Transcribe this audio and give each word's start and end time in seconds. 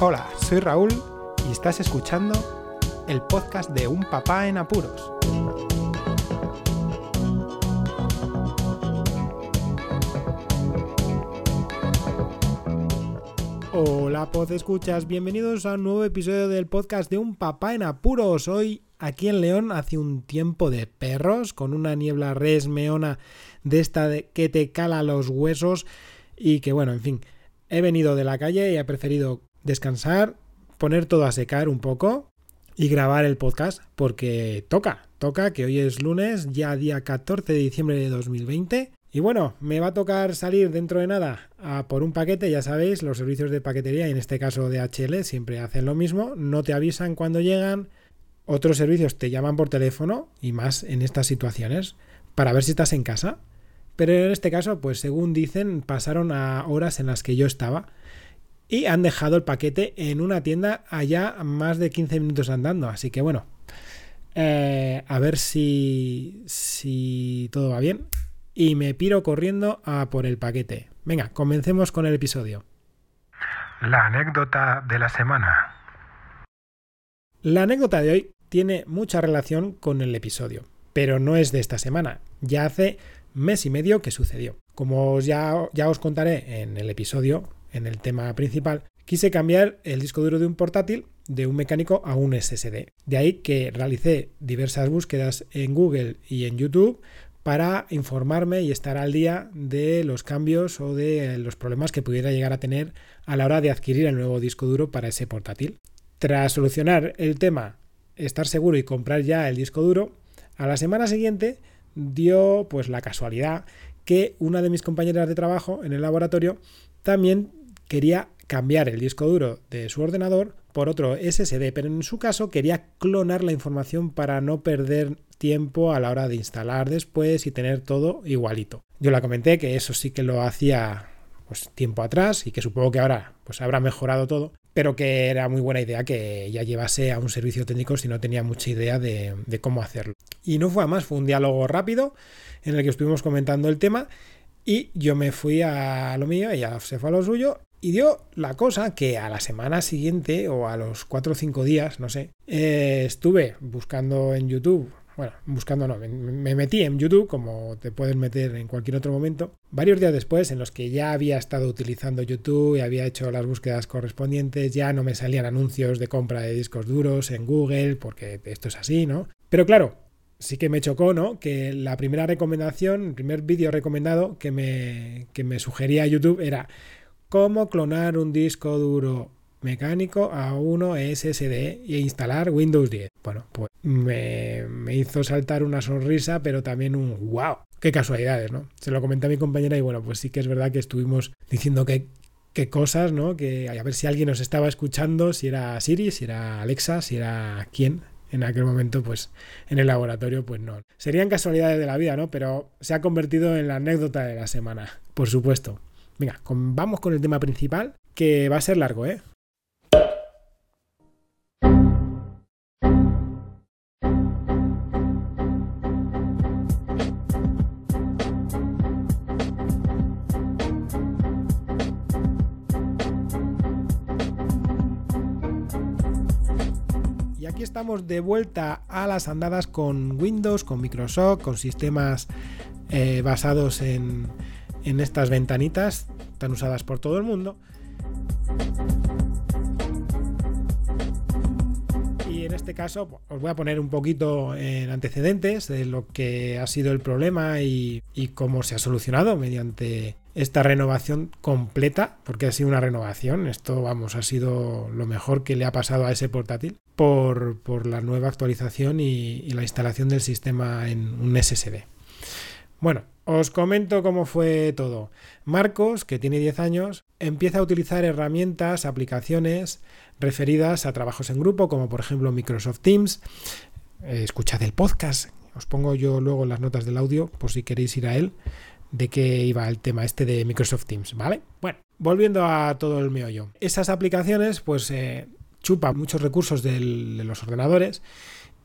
Hola, 0.00 0.30
soy 0.40 0.60
Raúl 0.60 0.90
y 1.48 1.50
estás 1.50 1.80
escuchando 1.80 2.32
el 3.08 3.20
podcast 3.20 3.70
de 3.70 3.88
Un 3.88 4.04
Papá 4.04 4.46
en 4.46 4.56
Apuros. 4.56 5.10
Hola, 13.72 14.30
pod 14.30 14.52
escuchas, 14.52 15.08
bienvenidos 15.08 15.66
a 15.66 15.74
un 15.74 15.82
nuevo 15.82 16.04
episodio 16.04 16.46
del 16.46 16.68
podcast 16.68 17.10
de 17.10 17.18
Un 17.18 17.34
Papá 17.34 17.74
en 17.74 17.82
Apuros. 17.82 18.46
Hoy 18.46 18.84
aquí 19.00 19.26
en 19.26 19.40
León 19.40 19.72
hace 19.72 19.98
un 19.98 20.22
tiempo 20.22 20.70
de 20.70 20.86
perros 20.86 21.52
con 21.52 21.74
una 21.74 21.96
niebla 21.96 22.34
resmeona 22.34 23.18
de 23.64 23.80
esta 23.80 24.06
de 24.06 24.28
que 24.32 24.48
te 24.48 24.70
cala 24.70 25.02
los 25.02 25.28
huesos 25.28 25.86
y 26.36 26.60
que 26.60 26.70
bueno, 26.72 26.92
en 26.92 27.00
fin, 27.00 27.20
he 27.68 27.80
venido 27.80 28.14
de 28.14 28.22
la 28.22 28.38
calle 28.38 28.72
y 28.72 28.76
he 28.76 28.84
preferido 28.84 29.47
descansar, 29.68 30.34
poner 30.78 31.06
todo 31.06 31.24
a 31.24 31.32
secar 31.32 31.68
un 31.68 31.78
poco 31.78 32.28
y 32.74 32.88
grabar 32.88 33.24
el 33.24 33.36
podcast 33.36 33.82
porque 33.94 34.64
toca, 34.68 35.06
toca 35.18 35.52
que 35.52 35.64
hoy 35.64 35.78
es 35.78 36.02
lunes, 36.02 36.48
ya 36.50 36.74
día 36.74 37.02
14 37.02 37.52
de 37.52 37.58
diciembre 37.58 37.96
de 37.96 38.08
2020. 38.08 38.92
Y 39.10 39.20
bueno, 39.20 39.54
me 39.60 39.80
va 39.80 39.88
a 39.88 39.94
tocar 39.94 40.34
salir 40.34 40.70
dentro 40.70 41.00
de 41.00 41.06
nada 41.06 41.48
a 41.58 41.88
por 41.88 42.02
un 42.02 42.12
paquete, 42.12 42.50
ya 42.50 42.62
sabéis, 42.62 43.02
los 43.02 43.18
servicios 43.18 43.50
de 43.50 43.60
paquetería, 43.60 44.08
en 44.08 44.16
este 44.16 44.38
caso 44.38 44.68
de 44.68 44.80
HL, 44.80 45.24
siempre 45.24 45.60
hacen 45.60 45.86
lo 45.86 45.94
mismo, 45.94 46.34
no 46.36 46.62
te 46.62 46.74
avisan 46.74 47.14
cuando 47.14 47.40
llegan, 47.40 47.88
otros 48.44 48.76
servicios 48.76 49.16
te 49.16 49.30
llaman 49.30 49.56
por 49.56 49.70
teléfono, 49.70 50.28
y 50.42 50.52
más 50.52 50.82
en 50.82 51.00
estas 51.00 51.26
situaciones, 51.26 51.96
para 52.34 52.52
ver 52.52 52.64
si 52.64 52.72
estás 52.72 52.92
en 52.92 53.02
casa. 53.02 53.38
Pero 53.96 54.12
en 54.12 54.30
este 54.30 54.50
caso, 54.50 54.80
pues 54.80 55.00
según 55.00 55.32
dicen, 55.32 55.80
pasaron 55.80 56.30
a 56.30 56.66
horas 56.68 57.00
en 57.00 57.06
las 57.06 57.22
que 57.22 57.34
yo 57.34 57.46
estaba 57.46 57.88
y 58.68 58.86
han 58.86 59.02
dejado 59.02 59.36
el 59.36 59.42
paquete 59.42 59.94
en 59.96 60.20
una 60.20 60.42
tienda 60.42 60.84
allá 60.90 61.36
más 61.42 61.78
de 61.78 61.90
15 61.90 62.20
minutos 62.20 62.50
andando. 62.50 62.88
Así 62.88 63.10
que 63.10 63.22
bueno, 63.22 63.46
eh, 64.34 65.04
a 65.08 65.18
ver 65.18 65.38
si, 65.38 66.44
si 66.46 67.48
todo 67.50 67.70
va 67.70 67.80
bien. 67.80 68.06
Y 68.54 68.74
me 68.74 68.92
piro 68.92 69.22
corriendo 69.22 69.80
a 69.84 70.10
por 70.10 70.26
el 70.26 70.36
paquete. 70.36 70.90
Venga, 71.04 71.30
comencemos 71.30 71.92
con 71.92 72.06
el 72.06 72.14
episodio. 72.14 72.64
La 73.80 74.06
anécdota 74.06 74.84
de 74.86 74.98
la 74.98 75.08
semana. 75.08 75.74
La 77.40 77.62
anécdota 77.62 78.02
de 78.02 78.10
hoy 78.10 78.30
tiene 78.48 78.84
mucha 78.86 79.20
relación 79.20 79.72
con 79.72 80.02
el 80.02 80.14
episodio, 80.14 80.64
pero 80.92 81.20
no 81.20 81.36
es 81.36 81.52
de 81.52 81.60
esta 81.60 81.78
semana. 81.78 82.20
Ya 82.40 82.64
hace 82.64 82.98
mes 83.32 83.64
y 83.64 83.70
medio 83.70 84.02
que 84.02 84.10
sucedió. 84.10 84.56
Como 84.74 85.20
ya, 85.20 85.68
ya 85.72 85.88
os 85.88 86.00
contaré 86.00 86.62
en 86.62 86.76
el 86.76 86.90
episodio, 86.90 87.48
en 87.72 87.86
el 87.86 87.98
tema 87.98 88.34
principal, 88.34 88.84
quise 89.04 89.30
cambiar 89.30 89.78
el 89.84 90.00
disco 90.00 90.22
duro 90.22 90.38
de 90.38 90.46
un 90.46 90.54
portátil 90.54 91.06
de 91.28 91.46
un 91.46 91.56
mecánico 91.56 92.02
a 92.04 92.14
un 92.14 92.34
SSD. 92.34 92.88
De 93.06 93.16
ahí 93.16 93.34
que 93.34 93.70
realicé 93.70 94.30
diversas 94.40 94.88
búsquedas 94.88 95.44
en 95.52 95.74
Google 95.74 96.16
y 96.28 96.46
en 96.46 96.58
YouTube 96.58 97.00
para 97.42 97.86
informarme 97.90 98.62
y 98.62 98.72
estar 98.72 98.96
al 98.96 99.12
día 99.12 99.50
de 99.54 100.04
los 100.04 100.22
cambios 100.22 100.80
o 100.80 100.94
de 100.94 101.38
los 101.38 101.56
problemas 101.56 101.92
que 101.92 102.02
pudiera 102.02 102.32
llegar 102.32 102.52
a 102.52 102.60
tener 102.60 102.92
a 103.24 103.36
la 103.36 103.44
hora 103.44 103.60
de 103.60 103.70
adquirir 103.70 104.06
el 104.06 104.16
nuevo 104.16 104.40
disco 104.40 104.66
duro 104.66 104.90
para 104.90 105.08
ese 105.08 105.26
portátil. 105.26 105.78
Tras 106.18 106.52
solucionar 106.52 107.14
el 107.16 107.38
tema, 107.38 107.76
estar 108.16 108.46
seguro 108.46 108.76
y 108.76 108.82
comprar 108.82 109.22
ya 109.22 109.48
el 109.48 109.56
disco 109.56 109.82
duro, 109.82 110.12
a 110.56 110.66
la 110.66 110.76
semana 110.76 111.06
siguiente 111.06 111.58
dio 111.94 112.66
pues 112.68 112.88
la 112.88 113.00
casualidad 113.00 113.64
que 114.04 114.34
una 114.38 114.62
de 114.62 114.70
mis 114.70 114.82
compañeras 114.82 115.28
de 115.28 115.34
trabajo 115.34 115.84
en 115.84 115.92
el 115.92 116.02
laboratorio 116.02 116.58
también 117.02 117.50
quería 117.88 118.28
cambiar 118.46 118.88
el 118.88 119.00
disco 119.00 119.26
duro 119.26 119.60
de 119.70 119.88
su 119.88 120.02
ordenador 120.02 120.54
por 120.72 120.88
otro 120.88 121.16
SSD, 121.16 121.72
pero 121.72 121.88
en 121.88 122.02
su 122.02 122.18
caso 122.18 122.50
quería 122.50 122.86
clonar 122.98 123.42
la 123.42 123.52
información 123.52 124.10
para 124.10 124.40
no 124.40 124.62
perder 124.62 125.16
tiempo 125.38 125.92
a 125.92 126.00
la 126.00 126.10
hora 126.10 126.28
de 126.28 126.36
instalar 126.36 126.90
después 126.90 127.46
y 127.46 127.50
tener 127.50 127.80
todo 127.80 128.22
igualito. 128.24 128.82
Yo 129.00 129.10
la 129.10 129.20
comenté 129.20 129.58
que 129.58 129.76
eso 129.76 129.94
sí 129.94 130.10
que 130.10 130.22
lo 130.22 130.42
hacía 130.42 131.08
pues 131.46 131.70
tiempo 131.74 132.02
atrás 132.02 132.46
y 132.46 132.52
que 132.52 132.60
supongo 132.60 132.90
que 132.90 133.00
ahora 133.00 133.32
pues 133.44 133.60
habrá 133.62 133.80
mejorado 133.80 134.26
todo, 134.26 134.52
pero 134.74 134.96
que 134.96 135.28
era 135.28 135.48
muy 135.48 135.60
buena 135.60 135.80
idea 135.80 136.04
que 136.04 136.50
ya 136.52 136.62
llevase 136.62 137.12
a 137.12 137.18
un 137.18 137.30
servicio 137.30 137.64
técnico 137.64 137.96
si 137.96 138.08
no 138.08 138.20
tenía 138.20 138.42
mucha 138.42 138.70
idea 138.70 138.98
de, 138.98 139.34
cómo 139.60 139.82
hacerlo. 139.82 140.14
Y 140.44 140.58
no 140.58 140.68
fue 140.68 140.84
a 140.84 140.86
más, 140.86 141.04
fue 141.04 141.18
un 141.18 141.26
diálogo 141.26 141.66
rápido 141.66 142.14
en 142.64 142.76
el 142.76 142.82
que 142.82 142.90
estuvimos 142.90 143.22
comentando 143.22 143.68
el 143.68 143.78
tema 143.78 144.08
y 144.64 144.90
yo 144.94 145.16
me 145.16 145.32
fui 145.32 145.62
a 145.62 146.16
lo 146.18 146.26
mío, 146.26 146.50
ella 146.50 146.78
se 146.80 146.98
fue 146.98 147.08
a 147.08 147.12
lo 147.12 147.22
suyo 147.22 147.60
y 147.80 147.92
dio 147.92 148.18
la 148.34 148.54
cosa 148.54 148.94
que 148.94 149.18
a 149.18 149.28
la 149.28 149.40
semana 149.40 149.82
siguiente 149.82 150.48
o 150.48 150.68
a 150.68 150.76
los 150.76 151.04
4 151.04 151.32
o 151.32 151.34
5 151.34 151.64
días, 151.64 152.00
no 152.00 152.08
sé, 152.08 152.30
eh, 152.46 153.04
estuve 153.06 153.56
buscando 153.60 154.34
en 154.34 154.48
YouTube, 154.48 154.90
bueno, 155.16 155.32
buscando 155.46 155.88
no, 155.88 155.98
me 155.98 156.54
metí 156.54 156.82
en 156.82 156.98
YouTube 156.98 157.26
como 157.26 157.76
te 157.80 157.90
puedes 157.90 158.16
meter 158.16 158.54
en 158.54 158.68
cualquier 158.68 158.96
otro 158.96 159.12
momento, 159.12 159.52
varios 159.70 160.00
días 160.00 160.12
después 160.12 160.50
en 160.50 160.58
los 160.58 160.70
que 160.70 160.90
ya 160.90 161.12
había 161.12 161.38
estado 161.38 161.68
utilizando 161.68 162.22
YouTube 162.22 162.76
y 162.76 162.80
había 162.80 163.06
hecho 163.06 163.30
las 163.30 163.46
búsquedas 163.46 163.86
correspondientes, 163.86 164.72
ya 164.72 164.92
no 164.92 165.02
me 165.02 165.14
salían 165.14 165.46
anuncios 165.46 165.98
de 165.98 166.08
compra 166.08 166.42
de 166.42 166.54
discos 166.54 166.86
duros 166.86 167.30
en 167.30 167.46
Google, 167.46 167.96
porque 167.96 168.40
esto 168.44 168.68
es 168.68 168.76
así, 168.76 169.06
¿no? 169.06 169.28
Pero 169.48 169.66
claro, 169.66 169.96
sí 170.38 170.56
que 170.56 170.68
me 170.68 170.80
chocó, 170.80 171.14
¿no? 171.14 171.40
Que 171.40 171.72
la 171.72 171.96
primera 171.96 172.26
recomendación, 172.26 173.08
el 173.08 173.14
primer 173.14 173.42
vídeo 173.42 173.70
recomendado 173.70 174.38
que 174.38 174.50
me, 174.50 175.26
que 175.32 175.44
me 175.44 175.58
sugería 175.58 176.06
YouTube 176.06 176.40
era 176.40 176.68
cómo 177.28 177.68
clonar 177.68 178.18
un 178.18 178.32
disco 178.32 178.78
duro 178.78 179.30
mecánico 179.60 180.30
a 180.32 180.54
uno 180.54 180.94
SSD 180.96 181.52
e 181.88 181.98
instalar 181.98 182.50
Windows 182.50 182.90
10. 182.90 183.10
Bueno, 183.22 183.44
pues 183.52 183.70
me, 183.82 184.64
hizo 184.94 185.24
saltar 185.24 185.62
una 185.62 185.82
sonrisa, 185.82 186.42
pero 186.42 186.62
también 186.62 186.94
un 186.94 187.30
wow. 187.30 187.58
Qué 187.80 187.92
casualidades, 187.92 188.50
¿no? 188.50 188.68
Se 188.80 188.90
lo 188.90 189.00
comenté 189.00 189.26
a 189.26 189.30
mi 189.30 189.36
compañera 189.36 189.76
y 189.76 189.80
bueno, 189.80 190.02
pues 190.02 190.18
sí 190.18 190.30
que 190.30 190.40
es 190.40 190.48
verdad 190.48 190.72
que 190.72 190.78
estuvimos 190.78 191.32
diciendo 191.48 191.84
que 191.84 192.06
qué 192.52 192.68
cosas, 192.70 193.12
¿no? 193.12 193.36
Que 193.36 193.68
a 193.68 193.82
ver 193.82 193.94
si 193.94 194.06
alguien 194.06 194.28
nos 194.28 194.40
estaba 194.40 194.68
escuchando, 194.68 195.32
si 195.32 195.48
era 195.48 195.80
Siri, 195.80 196.10
si 196.10 196.24
era 196.24 196.60
Alexa, 196.60 197.02
si 197.02 197.16
era 197.16 197.68
quién. 197.72 198.02
En 198.30 198.42
aquel 198.42 198.64
momento, 198.64 199.02
pues 199.02 199.30
en 199.70 199.78
el 199.78 199.86
laboratorio, 199.86 200.44
pues 200.44 200.60
no. 200.60 200.82
Serían 200.98 201.30
casualidades 201.30 201.78
de 201.78 201.86
la 201.86 201.96
vida, 201.96 202.14
¿no? 202.16 202.30
Pero 202.30 202.68
se 202.80 202.92
ha 202.92 203.00
convertido 203.00 203.56
en 203.56 203.68
la 203.68 203.76
anécdota 203.76 204.24
de 204.24 204.34
la 204.34 204.46
semana, 204.46 205.00
por 205.14 205.28
supuesto. 205.28 205.80
Venga, 206.18 206.40
vamos 206.48 206.98
con 206.98 207.12
el 207.12 207.20
tema 207.20 207.38
principal, 207.38 207.94
que 208.12 208.48
va 208.48 208.56
a 208.56 208.60
ser 208.60 208.76
largo, 208.76 209.06
¿eh? 209.06 209.22
Y 227.38 227.46
aquí 227.46 227.62
estamos 227.62 228.08
de 228.08 228.18
vuelta 228.18 228.82
a 228.88 229.06
las 229.06 229.28
andadas 229.28 229.68
con 229.68 230.20
Windows, 230.20 230.64
con 230.64 230.80
Microsoft, 230.80 231.42
con 231.42 231.56
sistemas 231.56 232.26
eh, 232.90 233.22
basados 233.22 233.82
en, 233.82 234.26
en 234.88 235.00
estas 235.00 235.30
ventanitas 235.30 236.06
tan 236.38 236.52
usadas 236.52 236.82
por 236.82 236.98
todo 236.98 237.18
el 237.18 237.24
mundo. 237.24 237.56
Y 242.30 242.44
en 242.44 242.54
este 242.54 242.74
caso 242.74 243.20
os 243.28 243.40
voy 243.40 243.50
a 243.50 243.56
poner 243.56 243.80
un 243.80 243.88
poquito 243.88 244.54
en 244.54 244.90
antecedentes 244.90 245.68
de 245.68 245.84
lo 245.84 246.06
que 246.06 246.58
ha 246.58 246.66
sido 246.66 246.92
el 246.92 247.00
problema 247.00 247.60
y, 247.60 248.02
cómo 248.34 248.62
se 248.62 248.74
ha 248.74 248.78
solucionado 248.78 249.36
mediante 249.36 250.16
esta 250.34 250.62
renovación 250.62 251.32
completa, 251.40 252.18
porque 252.24 252.46
ha 252.46 252.52
sido 252.52 252.68
una 252.68 252.80
renovación, 252.80 253.48
esto 253.48 253.82
vamos, 253.82 254.14
ha 254.14 254.22
sido 254.22 254.88
lo 254.90 255.06
mejor 255.06 255.42
que 255.42 255.56
le 255.56 255.64
ha 255.64 255.72
pasado 255.72 256.06
a 256.06 256.12
ese 256.12 256.28
portátil 256.28 256.78
por, 256.94 257.58
por 257.58 257.86
la 257.86 258.00
nueva 258.00 258.28
actualización 258.28 259.00
y, 259.00 259.38
y 259.38 259.50
la 259.50 259.62
instalación 259.62 260.08
del 260.08 260.20
sistema 260.20 260.88
en 260.88 261.20
un 261.20 261.42
SSD. 261.42 261.84
Bueno, 262.80 263.02
os 263.28 263.50
comento 263.50 264.02
cómo 264.02 264.24
fue 264.24 264.72
todo. 264.72 265.10
Marcos, 265.44 266.06
que 266.06 266.18
tiene 266.18 266.38
10 266.38 266.60
años, 266.60 267.04
empieza 267.18 267.58
a 267.58 267.62
utilizar 267.62 268.02
herramientas, 268.02 268.86
aplicaciones 268.86 269.82
referidas 270.18 270.86
a 270.86 270.94
trabajos 270.94 271.28
en 271.28 271.38
grupo, 271.38 271.68
como 271.68 271.90
por 271.90 272.00
ejemplo 272.00 272.32
Microsoft 272.32 272.80
Teams. 272.80 273.20
Eh, 274.02 274.22
escuchad 274.24 274.62
el 274.62 274.72
podcast, 274.72 275.28
os 275.54 275.66
pongo 275.66 275.94
yo 275.94 276.22
luego 276.22 276.46
las 276.46 276.60
notas 276.60 276.86
del 276.86 276.96
audio 276.96 277.26
por 277.26 277.50
si 277.50 277.62
queréis 277.62 277.98
ir 277.98 278.06
a 278.06 278.16
él, 278.16 278.32
de 278.92 279.08
qué 279.08 279.44
iba 279.44 279.68
el 279.68 279.78
tema 279.78 280.06
este 280.06 280.24
de 280.24 280.46
Microsoft 280.46 280.86
Teams, 280.86 281.12
¿vale? 281.12 281.42
Bueno, 281.60 281.80
volviendo 281.98 282.46
a 282.46 282.78
todo 282.78 282.98
el 282.98 283.10
meollo. 283.10 283.50
Esas 283.60 283.90
aplicaciones, 283.90 284.62
pues, 284.62 284.90
eh, 284.90 285.28
chupan 285.62 285.98
muchos 285.98 286.22
recursos 286.22 286.62
de 286.62 286.80
los 286.80 287.42
ordenadores 287.42 288.00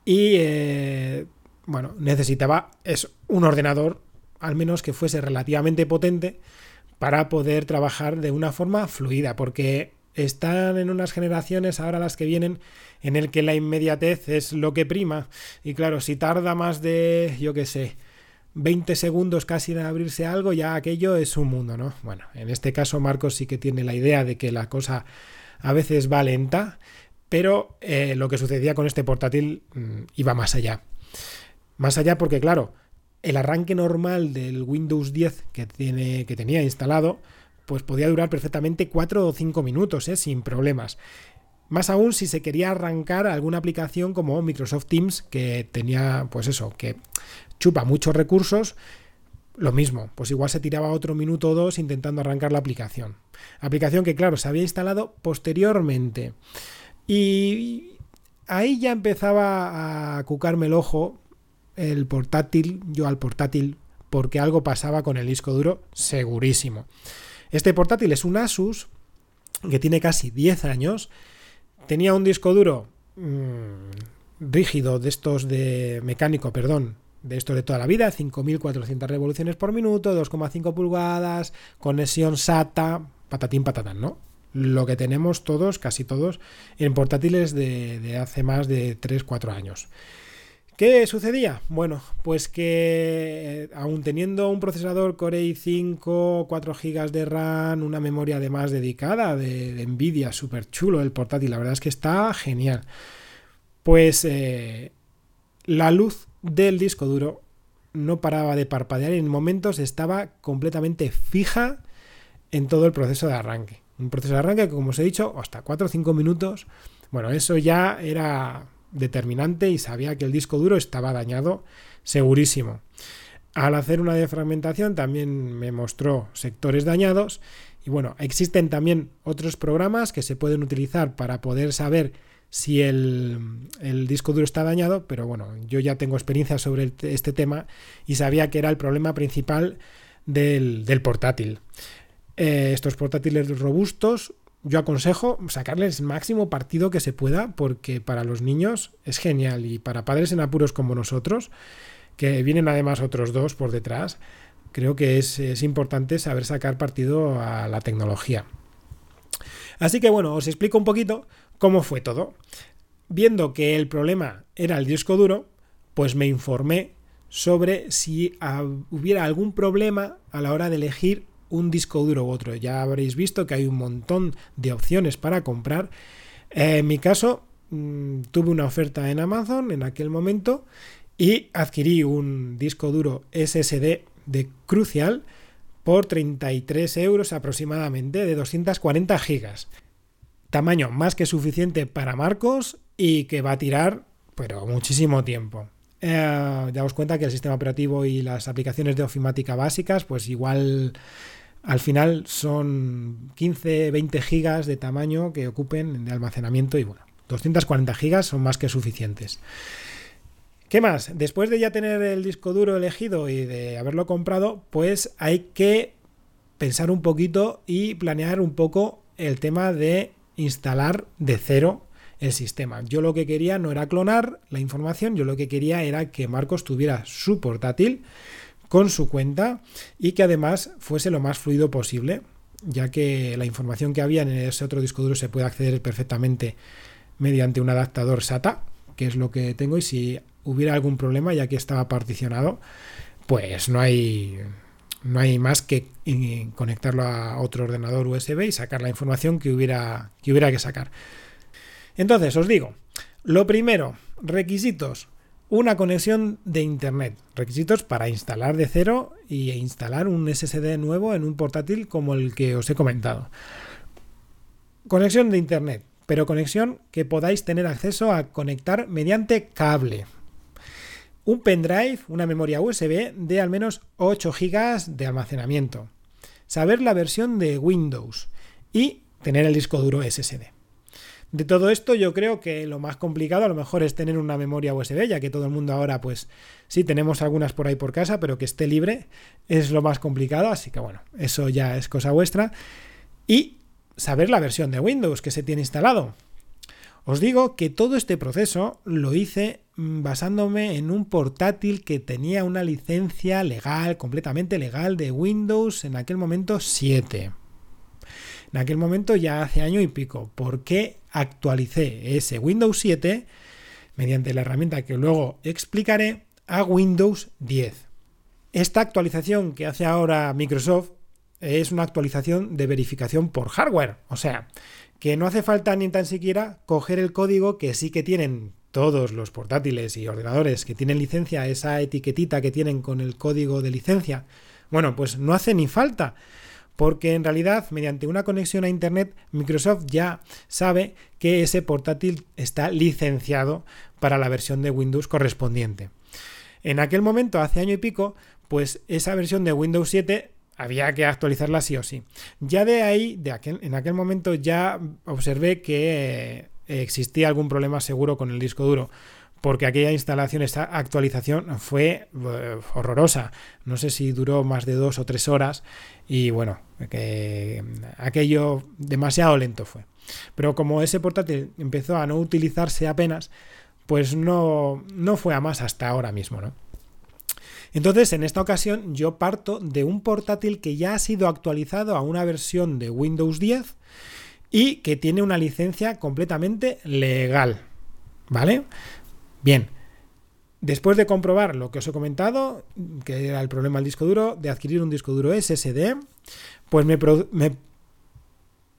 y, 0.06 0.36
eh, 0.38 1.26
bueno, 1.66 1.96
necesitaba 2.00 2.72
es 2.86 3.12
un 3.28 3.44
ordenador 3.44 4.00
al 4.44 4.56
menos 4.56 4.82
que 4.82 4.94
fuese 4.94 5.22
relativamente 5.22 5.86
potente 5.86 6.40
para 7.00 7.30
poder 7.30 7.66
trabajar 7.66 8.20
de 8.20 8.32
una 8.32 8.52
forma 8.52 8.88
fluida, 8.88 9.36
porque 9.36 9.94
están 10.16 10.78
en 10.78 10.90
unas 10.90 11.14
generaciones, 11.14 11.80
ahora 11.80 11.98
las 11.98 12.18
que 12.18 12.26
vienen, 12.26 12.60
en 13.02 13.16
el 13.16 13.32
que 13.32 13.42
la 13.42 13.56
inmediatez 13.56 14.30
es 14.30 14.54
lo 14.54 14.74
que 14.74 14.86
prima. 14.86 15.30
Y 15.64 15.74
claro, 15.74 16.02
si 16.02 16.18
tarda 16.18 16.56
más 16.56 16.82
de, 16.82 17.36
yo 17.40 17.54
qué 17.54 17.66
sé, 17.66 17.96
20 18.54 18.96
segundos 18.96 19.46
casi 19.46 19.72
en 19.72 19.80
abrirse 19.80 20.26
algo, 20.26 20.54
ya 20.54 20.76
aquello 20.76 21.16
es 21.16 21.38
un 21.38 21.48
mundo, 21.48 21.78
¿no? 21.78 21.94
Bueno, 22.04 22.26
en 22.36 22.50
este 22.50 22.74
caso 22.74 23.00
Marcos 23.00 23.36
sí 23.36 23.48
que 23.48 23.58
tiene 23.58 23.84
la 23.84 23.96
idea 23.96 24.24
de 24.26 24.38
que 24.38 24.52
la 24.52 24.70
cosa 24.70 25.06
a 25.60 25.74
veces 25.74 26.12
va 26.12 26.22
lenta, 26.22 26.80
pero 27.30 27.78
eh, 27.82 28.16
lo 28.16 28.28
que 28.28 28.38
sucedía 28.38 28.76
con 28.76 28.88
este 28.88 29.06
portátil 29.06 29.64
mm, 29.74 30.02
iba 30.16 30.34
más 30.34 30.54
allá. 30.54 30.84
Más 31.78 31.98
allá 31.98 32.18
porque, 32.18 32.40
claro, 32.40 32.74
el 33.24 33.38
arranque 33.38 33.74
normal 33.74 34.34
del 34.34 34.62
Windows 34.64 35.14
10 35.14 35.46
que, 35.54 35.66
tenía 35.66 36.62
instalado, 36.62 37.18
pues 37.66 37.82
podía 37.82 38.10
durar 38.10 38.30
perfectamente 38.30 38.90
4 38.90 39.26
o 39.26 39.34
5 39.34 39.64
minutos, 39.64 40.08
¿eh? 40.10 40.18
sin 40.18 40.44
problemas. 40.44 40.98
Más 41.70 41.90
aún 41.90 42.14
si 42.14 42.28
se 42.28 42.42
quería 42.42 42.72
arrancar 42.72 43.26
alguna 43.26 43.58
aplicación 43.58 44.14
como 44.14 44.42
Microsoft 44.42 44.86
Teams, 44.86 45.24
que 45.24 45.68
tenía, 45.72 46.28
pues 46.30 46.48
eso, 46.48 46.74
que 46.78 46.98
chupa 47.60 47.86
muchos 47.86 48.16
recursos, 48.16 48.76
lo 49.56 49.72
mismo, 49.72 50.10
pues 50.16 50.30
igual 50.32 50.50
se 50.50 50.60
tiraba 50.60 50.92
otro 50.92 51.16
minuto 51.16 51.50
o 51.50 51.56
dos 51.56 51.80
intentando 51.80 52.22
arrancar 52.22 52.52
la 52.52 52.60
aplicación. 52.60 53.16
Aplicación 53.62 54.04
que, 54.04 54.16
claro, 54.16 54.36
se 54.36 54.50
había 54.50 54.64
instalado 54.64 55.16
posteriormente. 55.22 56.34
Y 57.08 57.94
ahí 58.48 58.80
ya 58.80 58.92
empezaba 58.92 60.18
a 60.18 60.24
cucarme 60.26 60.66
el 60.66 60.74
ojo 60.74 61.20
el 61.76 62.06
portátil, 62.06 62.82
yo 62.92 63.08
al 63.08 63.18
portátil, 63.18 63.78
porque 64.10 64.40
algo 64.40 64.64
pasaba 64.64 65.04
con 65.04 65.18
el 65.18 65.28
disco 65.28 65.54
duro, 65.54 65.82
segurísimo. 65.94 66.86
Este 67.52 67.74
portátil 67.74 68.12
es 68.12 68.26
un 68.26 68.38
Asus 68.38 68.88
que 69.70 69.80
tiene 69.80 70.02
casi 70.02 70.30
10 70.30 70.66
años. 70.66 71.10
Tenía 71.88 72.14
un 72.14 72.24
disco 72.24 72.54
duro 72.54 72.88
mmm, 73.16 73.92
rígido 74.40 75.00
de 75.00 75.10
estos 75.10 75.48
de 75.48 76.02
mecánico, 76.04 76.52
perdón, 76.52 76.96
de 77.22 77.38
esto 77.38 77.56
de 77.56 77.64
toda 77.64 77.80
la 77.80 77.88
vida, 77.88 78.12
5400 78.12 79.10
revoluciones 79.10 79.56
por 79.56 79.72
minuto, 79.72 80.14
2,5 80.14 80.74
pulgadas, 80.74 81.54
conexión 81.80 82.38
SATA, 82.38 83.08
patatín 83.30 83.64
patatán, 83.64 84.02
¿no? 84.02 84.18
Lo 84.54 84.86
que 84.86 84.96
tenemos 84.96 85.44
todos, 85.44 85.80
casi 85.80 86.04
todos, 86.04 86.40
en 86.78 86.94
portátiles 86.94 87.54
de, 87.54 88.00
de 88.00 88.18
hace 88.18 88.44
más 88.44 88.68
de 88.68 89.00
3-4 89.00 89.52
años. 89.52 89.88
¿Qué 90.78 91.06
sucedía? 91.06 91.62
Bueno, 91.70 92.02
pues 92.24 92.48
que 92.50 93.64
eh, 93.64 93.70
aún 93.76 94.02
teniendo 94.02 94.50
un 94.50 94.60
procesador 94.60 95.16
Core 95.18 95.44
i5, 95.44 96.48
4 96.48 96.74
GB 96.74 97.12
de 97.12 97.26
RAM, 97.26 97.84
una 97.84 98.00
memoria 98.00 98.38
además 98.38 98.72
dedicada 98.72 99.36
de, 99.36 99.86
Nvidia, 99.86 100.32
súper 100.32 100.68
chulo 100.70 101.02
el 101.02 101.12
portátil, 101.12 101.52
la 101.52 101.60
verdad 101.60 101.74
es 101.74 101.80
que 101.80 101.90
está 101.90 102.34
genial. 102.34 102.82
Pues 103.84 104.26
eh, 104.26 104.92
la 105.66 105.92
luz 105.92 106.28
del 106.42 106.80
disco 106.80 107.06
duro 107.06 107.42
no 107.94 108.20
paraba 108.20 108.56
de 108.56 108.66
parpadear 108.66 109.14
y 109.14 109.20
en 109.20 109.28
momentos 109.28 109.78
estaba 109.78 110.30
completamente 110.42 111.12
fija 111.12 111.84
en 112.52 112.68
todo 112.68 112.88
el 112.88 112.94
proceso 112.94 113.28
de 113.28 113.34
arranque. 113.34 113.82
Un 114.00 114.10
proceso 114.10 114.34
de 114.34 114.40
arranque 114.40 114.68
que, 114.68 114.74
como 114.74 114.90
os 114.90 114.98
he 114.98 115.04
dicho, 115.04 115.36
hasta 115.40 115.62
4 115.62 115.86
o 115.86 115.90
5 115.90 116.14
minutos. 116.16 116.66
Bueno, 117.12 117.30
eso 117.30 117.58
ya 117.58 118.00
era 118.02 118.66
determinante 118.94 119.70
y 119.70 119.78
sabía 119.78 120.18
que 120.18 120.26
el 120.26 120.32
disco 120.32 120.58
duro 120.58 120.78
estaba 120.78 121.14
dañado 121.14 121.64
segurísimo. 122.04 122.82
Al 123.54 123.76
hacer 123.76 124.02
una 124.02 124.14
defragmentación 124.14 124.96
también 124.96 125.54
me 125.54 125.72
mostró 125.72 126.28
sectores 126.34 126.86
dañados 126.86 127.42
y 127.86 127.90
bueno, 127.90 128.16
existen 128.20 128.70
también 128.70 129.10
otros 129.24 129.58
programas 129.58 130.14
que 130.14 130.22
se 130.22 130.36
pueden 130.36 130.64
utilizar 130.64 131.16
para 131.16 131.42
poder 131.42 131.74
saber 131.74 132.14
si 132.50 132.82
el, 132.82 133.68
el, 133.82 134.08
disco 134.08 134.32
duro 134.32 134.46
está 134.46 134.64
dañado, 134.64 135.08
pero 135.08 135.26
bueno, 135.26 135.48
yo 135.68 135.80
ya 135.80 135.98
tengo 135.98 136.16
experiencia 136.16 136.60
sobre 136.60 136.94
este 137.02 137.34
tema 137.34 137.66
y 138.06 138.16
sabía 138.16 138.50
que 138.52 138.60
era 138.60 138.70
el 138.70 138.78
problema 138.78 139.16
principal 139.16 139.80
del, 140.26 140.86
del 140.86 141.02
portátil. 141.02 141.60
Eh, 142.38 142.72
estos 142.74 142.96
portátiles 142.96 143.60
robustos, 143.60 144.34
yo 144.64 144.80
aconsejo 144.80 145.38
sacarles 145.50 146.00
el 146.00 146.06
máximo 146.06 146.50
partido 146.50 146.90
que 146.90 147.00
se 147.00 147.14
pueda, 147.14 147.56
porque 147.56 148.02
para 148.02 148.24
los 148.24 148.42
niños 148.42 148.92
es 149.04 149.18
genial 149.18 149.66
y 149.66 149.80
para 149.80 150.06
padres 150.06 150.32
en 150.32 150.40
apuros 150.40 150.74
como 150.74 150.96
nosotros, 150.96 151.52
que 152.16 152.44
vienen 152.44 152.68
además 152.68 153.02
otros 153.02 153.34
dos 153.34 153.56
por 153.56 153.72
detrás, 153.72 154.20
creo 154.72 154.96
que 154.96 155.18
es, 155.18 155.40
es 155.40 155.64
importante 155.64 156.20
saber 156.20 156.46
sacar 156.46 156.78
partido 156.78 157.42
a 157.42 157.68
la 157.68 157.82
tecnología. 157.82 158.46
Así 159.80 160.00
que 160.00 160.10
bueno, 160.10 160.34
os 160.36 160.48
explico 160.48 160.78
un 160.78 160.86
poquito 160.86 161.28
cómo 161.58 161.84
fue 161.84 162.02
todo. 162.02 162.34
Viendo 163.10 163.54
que 163.54 163.76
el 163.76 163.88
problema 163.88 164.46
era 164.56 164.78
el 164.78 164.86
disco 164.86 165.18
duro, 165.18 165.48
pues 165.94 166.16
me 166.16 166.26
informé 166.26 166.94
sobre 167.30 167.92
si 167.92 168.38
hubiera 168.92 169.24
algún 169.24 169.54
problema 169.54 170.18
a 170.32 170.40
la 170.42 170.54
hora 170.54 170.70
de 170.70 170.76
elegir 170.76 171.26
un 171.54 171.70
disco 171.70 172.04
duro 172.04 172.26
u 172.26 172.30
otro. 172.30 172.56
Ya 172.56 172.82
habréis 172.82 173.16
visto 173.16 173.46
que 173.46 173.54
hay 173.54 173.66
un 173.66 173.76
montón 173.76 174.36
de 174.58 174.74
opciones 174.74 175.18
para 175.18 175.44
comprar. 175.44 175.90
Eh, 176.50 176.80
en 176.80 176.88
mi 176.88 176.98
caso, 176.98 177.44
mmm, 177.70 178.22
tuve 178.32 178.50
una 178.50 178.66
oferta 178.66 179.10
en 179.12 179.20
Amazon 179.20 179.72
en 179.72 179.84
aquel 179.84 180.10
momento 180.10 180.66
y 181.18 181.50
adquirí 181.54 182.04
un 182.04 182.58
disco 182.58 182.92
duro 182.92 183.24
SSD 183.32 184.02
de 184.26 184.50
Crucial 184.66 185.24
por 185.84 186.06
33 186.08 186.98
euros 186.98 187.34
aproximadamente 187.34 188.26
de 188.26 188.36
240 188.36 189.20
gigas 189.20 189.68
tamaño 190.54 190.92
más 190.92 191.16
que 191.16 191.26
suficiente 191.26 191.88
para 191.88 192.16
Marcos 192.16 192.78
y 192.96 193.24
que 193.24 193.42
va 193.42 193.54
a 193.54 193.58
tirar, 193.58 194.04
pero 194.36 194.68
muchísimo 194.68 195.24
tiempo. 195.24 195.68
Eh, 196.00 196.72
cuenta 196.94 197.18
que 197.18 197.26
el 197.26 197.32
sistema 197.32 197.56
operativo 197.56 198.06
y 198.06 198.22
las 198.22 198.48
aplicaciones 198.48 198.96
de 198.96 199.02
ofimática 199.02 199.56
básicas, 199.56 200.06
pues 200.06 200.30
igual 200.30 200.94
al 201.64 201.80
final 201.80 202.26
son 202.28 203.32
15, 203.36 203.92
20 203.92 204.22
gigas 204.22 204.66
de 204.66 204.78
tamaño 204.78 205.32
que 205.34 205.48
ocupen 205.48 206.06
de 206.06 206.12
almacenamiento 206.12 206.78
y 206.78 206.84
bueno, 206.84 207.02
240 207.30 207.94
gigas 207.96 208.26
son 208.28 208.42
más 208.42 208.58
que 208.58 208.70
suficientes. 208.70 209.40
¿Qué 210.68 210.82
más? 210.82 211.12
Después 211.16 211.50
de 211.50 211.60
ya 211.60 211.72
tener 211.72 212.02
el 212.02 212.24
disco 212.24 212.52
duro 212.52 212.76
elegido 212.76 213.30
y 213.30 213.46
de 213.46 213.78
haberlo 213.78 214.06
comprado, 214.06 214.64
pues 214.72 215.14
hay 215.20 215.50
que 215.54 215.94
pensar 216.58 216.92
un 216.92 217.02
poquito 217.02 217.62
y 217.66 217.96
planear 217.96 218.42
un 218.42 218.56
poco 218.56 219.02
el 219.18 219.40
tema 219.40 219.72
de 219.72 220.12
instalar 220.36 221.06
de 221.20 221.38
cero 221.38 221.86
el 222.20 222.34
sistema. 222.34 222.82
Yo 222.82 223.02
lo 223.02 223.14
que 223.14 223.28
quería 223.28 223.60
no 223.60 223.72
era 223.72 223.88
clonar 223.88 224.40
la 224.50 224.60
información, 224.60 225.16
yo 225.16 225.26
lo 225.26 225.36
que 225.36 225.48
quería 225.48 225.84
era 225.84 226.12
que 226.12 226.28
Marcos 226.28 226.64
tuviera 226.64 227.04
su 227.06 227.40
portátil 227.40 228.04
con 228.74 228.90
su 228.90 229.08
cuenta 229.08 229.62
y 230.00 230.14
que 230.14 230.24
además 230.24 230.72
fuese 230.80 231.12
lo 231.12 231.20
más 231.20 231.38
fluido 231.38 231.70
posible, 231.70 232.24
ya 232.66 232.90
que 232.90 233.38
la 233.38 233.46
información 233.46 233.94
que 233.94 234.02
había 234.02 234.24
en 234.24 234.32
ese 234.32 234.66
otro 234.66 234.82
disco 234.82 235.04
duro 235.04 235.14
se 235.14 235.30
puede 235.30 235.46
acceder 235.46 235.80
perfectamente 235.80 236.56
mediante 237.20 237.62
un 237.62 237.70
adaptador 237.70 238.24
SATA, 238.24 238.64
que 238.96 239.06
es 239.06 239.16
lo 239.16 239.30
que 239.30 239.54
tengo, 239.54 239.78
y 239.78 239.84
si 239.84 240.22
hubiera 240.44 240.74
algún 240.74 240.98
problema, 240.98 241.36
ya 241.36 241.46
que 241.46 241.56
estaba 241.56 241.88
particionado, 241.88 242.60
pues 243.28 243.70
no 243.70 243.80
hay 243.80 244.40
no 245.04 245.20
hay 245.20 245.38
más 245.38 245.62
que 245.62 245.90
conectarlo 246.56 247.04
a 247.04 247.40
otro 247.42 247.66
ordenador 247.66 248.08
USB 248.08 248.42
y 248.42 248.52
sacar 248.52 248.82
la 248.82 248.90
información 248.90 249.38
que 249.38 249.54
hubiera 249.54 250.10
que, 250.24 250.32
hubiera 250.32 250.50
que 250.50 250.58
sacar. 250.58 250.90
Entonces, 251.96 252.36
os 252.38 252.48
digo, 252.48 252.74
lo 253.24 253.46
primero, 253.46 253.98
requisitos, 254.20 255.10
una 255.50 255.78
conexión 255.78 256.40
de 256.46 256.62
Internet. 256.62 257.16
Requisitos 257.36 257.84
para 257.84 258.10
instalar 258.10 258.58
de 258.58 258.68
cero 258.68 259.14
y 259.28 259.52
instalar 259.52 260.08
un 260.08 260.34
SSD 260.34 260.78
nuevo 260.78 261.14
en 261.14 261.24
un 261.24 261.36
portátil 261.36 261.88
como 261.88 262.14
el 262.14 262.34
que 262.36 262.56
os 262.56 262.70
he 262.70 262.76
comentado. 262.76 263.30
Conexión 264.88 265.30
de 265.30 265.38
Internet, 265.38 265.84
pero 266.06 266.26
conexión 266.26 266.80
que 266.92 267.06
podáis 267.06 267.46
tener 267.46 267.68
acceso 267.68 268.12
a 268.12 268.28
conectar 268.28 268.88
mediante 268.88 269.50
cable 269.54 270.06
un 271.26 271.40
pendrive, 271.40 272.00
una 272.08 272.26
memoria 272.26 272.62
USB 272.62 273.14
de 273.16 273.42
al 273.42 273.50
menos 273.50 273.82
8 273.98 274.32
GB 274.32 274.86
de 274.88 275.08
almacenamiento, 275.08 275.90
saber 276.48 276.82
la 276.82 276.94
versión 276.94 277.40
de 277.40 277.58
Windows 277.58 278.28
y 278.74 279.04
tener 279.22 279.46
el 279.46 279.54
disco 279.54 279.80
duro 279.80 280.04
SSD. 280.04 280.52
De 281.34 281.46
todo 281.46 281.72
esto 281.72 281.96
yo 281.96 282.14
creo 282.14 282.40
que 282.40 282.68
lo 282.68 282.78
más 282.78 282.96
complicado 282.96 283.46
a 283.46 283.48
lo 283.48 283.56
mejor 283.56 283.82
es 283.82 283.96
tener 283.96 284.20
una 284.20 284.38
memoria 284.38 284.76
USB, 284.76 285.08
ya 285.08 285.20
que 285.20 285.32
todo 285.32 285.46
el 285.46 285.50
mundo 285.50 285.74
ahora 285.74 286.00
pues 286.00 286.30
sí 286.68 286.84
tenemos 286.84 287.24
algunas 287.24 287.54
por 287.54 287.66
ahí 287.66 287.76
por 287.76 287.92
casa, 287.92 288.20
pero 288.20 288.38
que 288.38 288.46
esté 288.46 288.68
libre 288.68 289.08
es 289.48 289.72
lo 289.72 289.82
más 289.82 289.98
complicado, 289.98 290.50
así 290.50 290.70
que 290.70 290.80
bueno, 290.80 291.02
eso 291.18 291.50
ya 291.50 291.76
es 291.76 291.90
cosa 291.90 292.12
vuestra. 292.12 292.52
Y 293.26 293.58
saber 293.98 294.30
la 294.30 294.40
versión 294.40 294.70
de 294.70 294.80
Windows 294.80 295.24
que 295.24 295.32
se 295.32 295.42
tiene 295.42 295.64
instalado. 295.64 296.14
Os 297.04 297.20
digo 297.20 297.56
que 297.56 297.72
todo 297.72 297.96
este 297.96 298.16
proceso 298.16 298.80
lo 298.86 299.16
hice 299.16 299.62
mm, 299.76 300.04
basándome 300.04 300.78
en 300.78 300.92
un 300.92 301.06
portátil 301.06 301.84
que 301.84 302.00
tenía 302.00 302.44
una 302.44 302.64
licencia 302.64 303.44
legal, 303.44 303.98
completamente 303.98 304.60
legal, 304.60 304.98
de 304.98 305.10
Windows 305.10 305.84
en 305.84 305.96
aquel 305.96 306.18
momento 306.18 306.60
7. 306.60 307.32
En 308.54 308.60
aquel 308.60 308.78
momento 308.78 309.16
ya 309.16 309.42
hace 309.42 309.64
año 309.64 309.82
y 309.82 309.88
pico. 309.88 310.30
¿Por 310.36 310.64
qué 310.64 311.02
actualicé 311.14 312.18
ese 312.18 312.40
Windows 312.40 312.80
7 312.80 313.26
mediante 313.96 314.34
la 314.34 314.42
herramienta 314.42 314.82
que 314.82 314.98
luego 314.98 315.40
explicaré 315.44 316.26
a 316.48 316.64
Windows 316.64 317.30
10? 317.40 317.88
Esta 318.52 318.82
actualización 318.82 319.54
que 319.54 319.66
hace 319.66 319.86
ahora 319.86 320.34
Microsoft 320.34 320.92
es 321.40 321.72
una 321.72 321.84
actualización 321.84 322.58
de 322.58 322.68
verificación 322.68 323.30
por 323.30 323.50
hardware. 323.50 323.96
O 324.10 324.18
sea, 324.18 324.48
que 325.00 325.18
no 325.18 325.28
hace 325.28 325.44
falta 325.44 325.76
ni 325.76 325.90
tan 325.90 326.06
siquiera 326.06 326.60
coger 326.66 327.00
el 327.00 327.14
código 327.14 327.58
que 327.58 327.74
sí 327.74 327.90
que 327.90 328.04
tienen 328.04 328.54
todos 328.72 329.12
los 329.12 329.30
portátiles 329.30 329.98
y 329.98 330.08
ordenadores 330.08 330.66
que 330.66 330.76
tienen 330.76 330.98
licencia, 330.98 331.48
esa 331.48 331.80
etiquetita 331.82 332.42
que 332.42 332.52
tienen 332.52 332.82
con 332.82 333.02
el 333.02 333.18
código 333.18 333.62
de 333.62 333.70
licencia. 333.70 334.26
Bueno, 334.72 334.96
pues 334.96 335.20
no 335.20 335.34
hace 335.34 335.54
ni 335.54 335.68
falta, 335.68 336.16
porque 336.76 337.14
en 337.14 337.24
realidad 337.24 337.70
mediante 337.72 338.08
una 338.08 338.24
conexión 338.24 338.64
a 338.64 338.70
Internet 338.70 339.16
Microsoft 339.32 339.86
ya 339.88 340.22
sabe 340.48 340.96
que 341.20 341.44
ese 341.44 341.62
portátil 341.62 342.26
está 342.36 342.72
licenciado 342.72 343.66
para 344.00 344.18
la 344.18 344.30
versión 344.30 344.62
de 344.62 344.72
Windows 344.72 345.08
correspondiente. 345.08 345.90
En 346.64 346.80
aquel 346.80 347.02
momento, 347.02 347.42
hace 347.42 347.60
año 347.60 347.74
y 347.74 347.78
pico, 347.78 348.16
pues 348.48 348.82
esa 348.88 349.16
versión 349.16 349.44
de 349.44 349.54
Windows 349.54 349.90
7 349.90 350.32
había 350.56 350.94
que 350.94 351.06
actualizarla 351.06 351.62
sí 351.62 351.78
o 351.78 351.84
sí. 351.84 352.04
Ya 352.40 352.66
de 352.66 352.84
ahí, 352.84 353.18
de 353.18 353.38
en 353.62 353.76
aquel 353.76 353.94
momento 353.94 354.34
ya 354.34 354.80
observé 355.06 355.62
que 355.62 356.50
eh, 356.68 356.82
existía 356.82 357.28
algún 357.28 357.50
problema 357.50 357.82
seguro 357.82 358.18
con 358.18 358.32
el 358.32 358.40
disco 358.40 358.64
duro, 358.64 358.90
porque 359.44 359.66
aquella 359.66 359.92
instalación, 359.92 360.42
esta 360.42 360.64
actualización 360.64 361.60
fue 361.60 362.08
eh, 362.16 362.58
horrorosa. 362.76 363.34
No 363.66 363.76
sé 363.76 363.90
si 363.90 364.14
duró 364.14 364.46
más 364.46 364.66
de 364.66 364.72
dos 364.72 365.00
o 365.00 365.06
tres 365.06 365.28
horas 365.28 365.64
y 366.08 366.30
bueno, 366.30 366.60
que 366.90 367.62
aquello 367.98 368.64
demasiado 368.78 369.36
lento 369.36 369.66
fue. 369.66 369.84
Pero 370.34 370.56
como 370.56 370.82
ese 370.82 371.02
portátil 371.02 371.52
empezó 371.58 371.98
a 371.98 372.08
no 372.08 372.16
utilizarse 372.20 372.88
apenas, 372.88 373.32
pues 373.86 374.16
no, 374.16 374.86
no 374.94 375.18
fue 375.18 375.34
a 375.34 375.42
más 375.42 375.62
hasta 375.62 375.90
ahora 375.90 376.14
mismo, 376.14 376.40
¿no? 376.40 376.54
Entonces, 377.74 378.14
en 378.14 378.24
esta 378.24 378.40
ocasión 378.40 378.96
yo 378.96 379.18
parto 379.18 379.60
de 379.60 379.84
un 379.84 380.00
portátil 380.00 380.62
que 380.62 380.78
ya 380.78 380.94
ha 380.94 381.00
sido 381.00 381.28
actualizado 381.28 381.98
a 381.98 382.02
una 382.02 382.24
versión 382.24 382.80
de 382.80 382.90
Windows 382.90 383.40
10 383.40 383.76
y 384.52 384.78
que 384.78 384.96
tiene 384.96 385.22
una 385.22 385.38
licencia 385.38 386.00
completamente 386.00 386.80
legal. 386.86 387.60
¿Vale? 388.30 388.64
Bien. 389.44 389.70
Después 390.62 390.96
de 390.96 391.06
comprobar 391.06 391.58
lo 391.58 391.72
que 391.72 391.80
os 391.80 391.88
he 391.88 391.92
comentado, 391.92 392.64
que 393.04 393.28
era 393.28 393.42
el 393.42 393.50
problema 393.50 393.80
del 393.80 393.86
disco 393.86 394.06
duro, 394.06 394.38
de 394.40 394.50
adquirir 394.50 394.82
un 394.82 394.90
disco 394.90 395.12
duro 395.12 395.34
SSD, 395.34 395.98
pues 396.70 396.86
me, 396.86 396.98
me, 397.32 397.58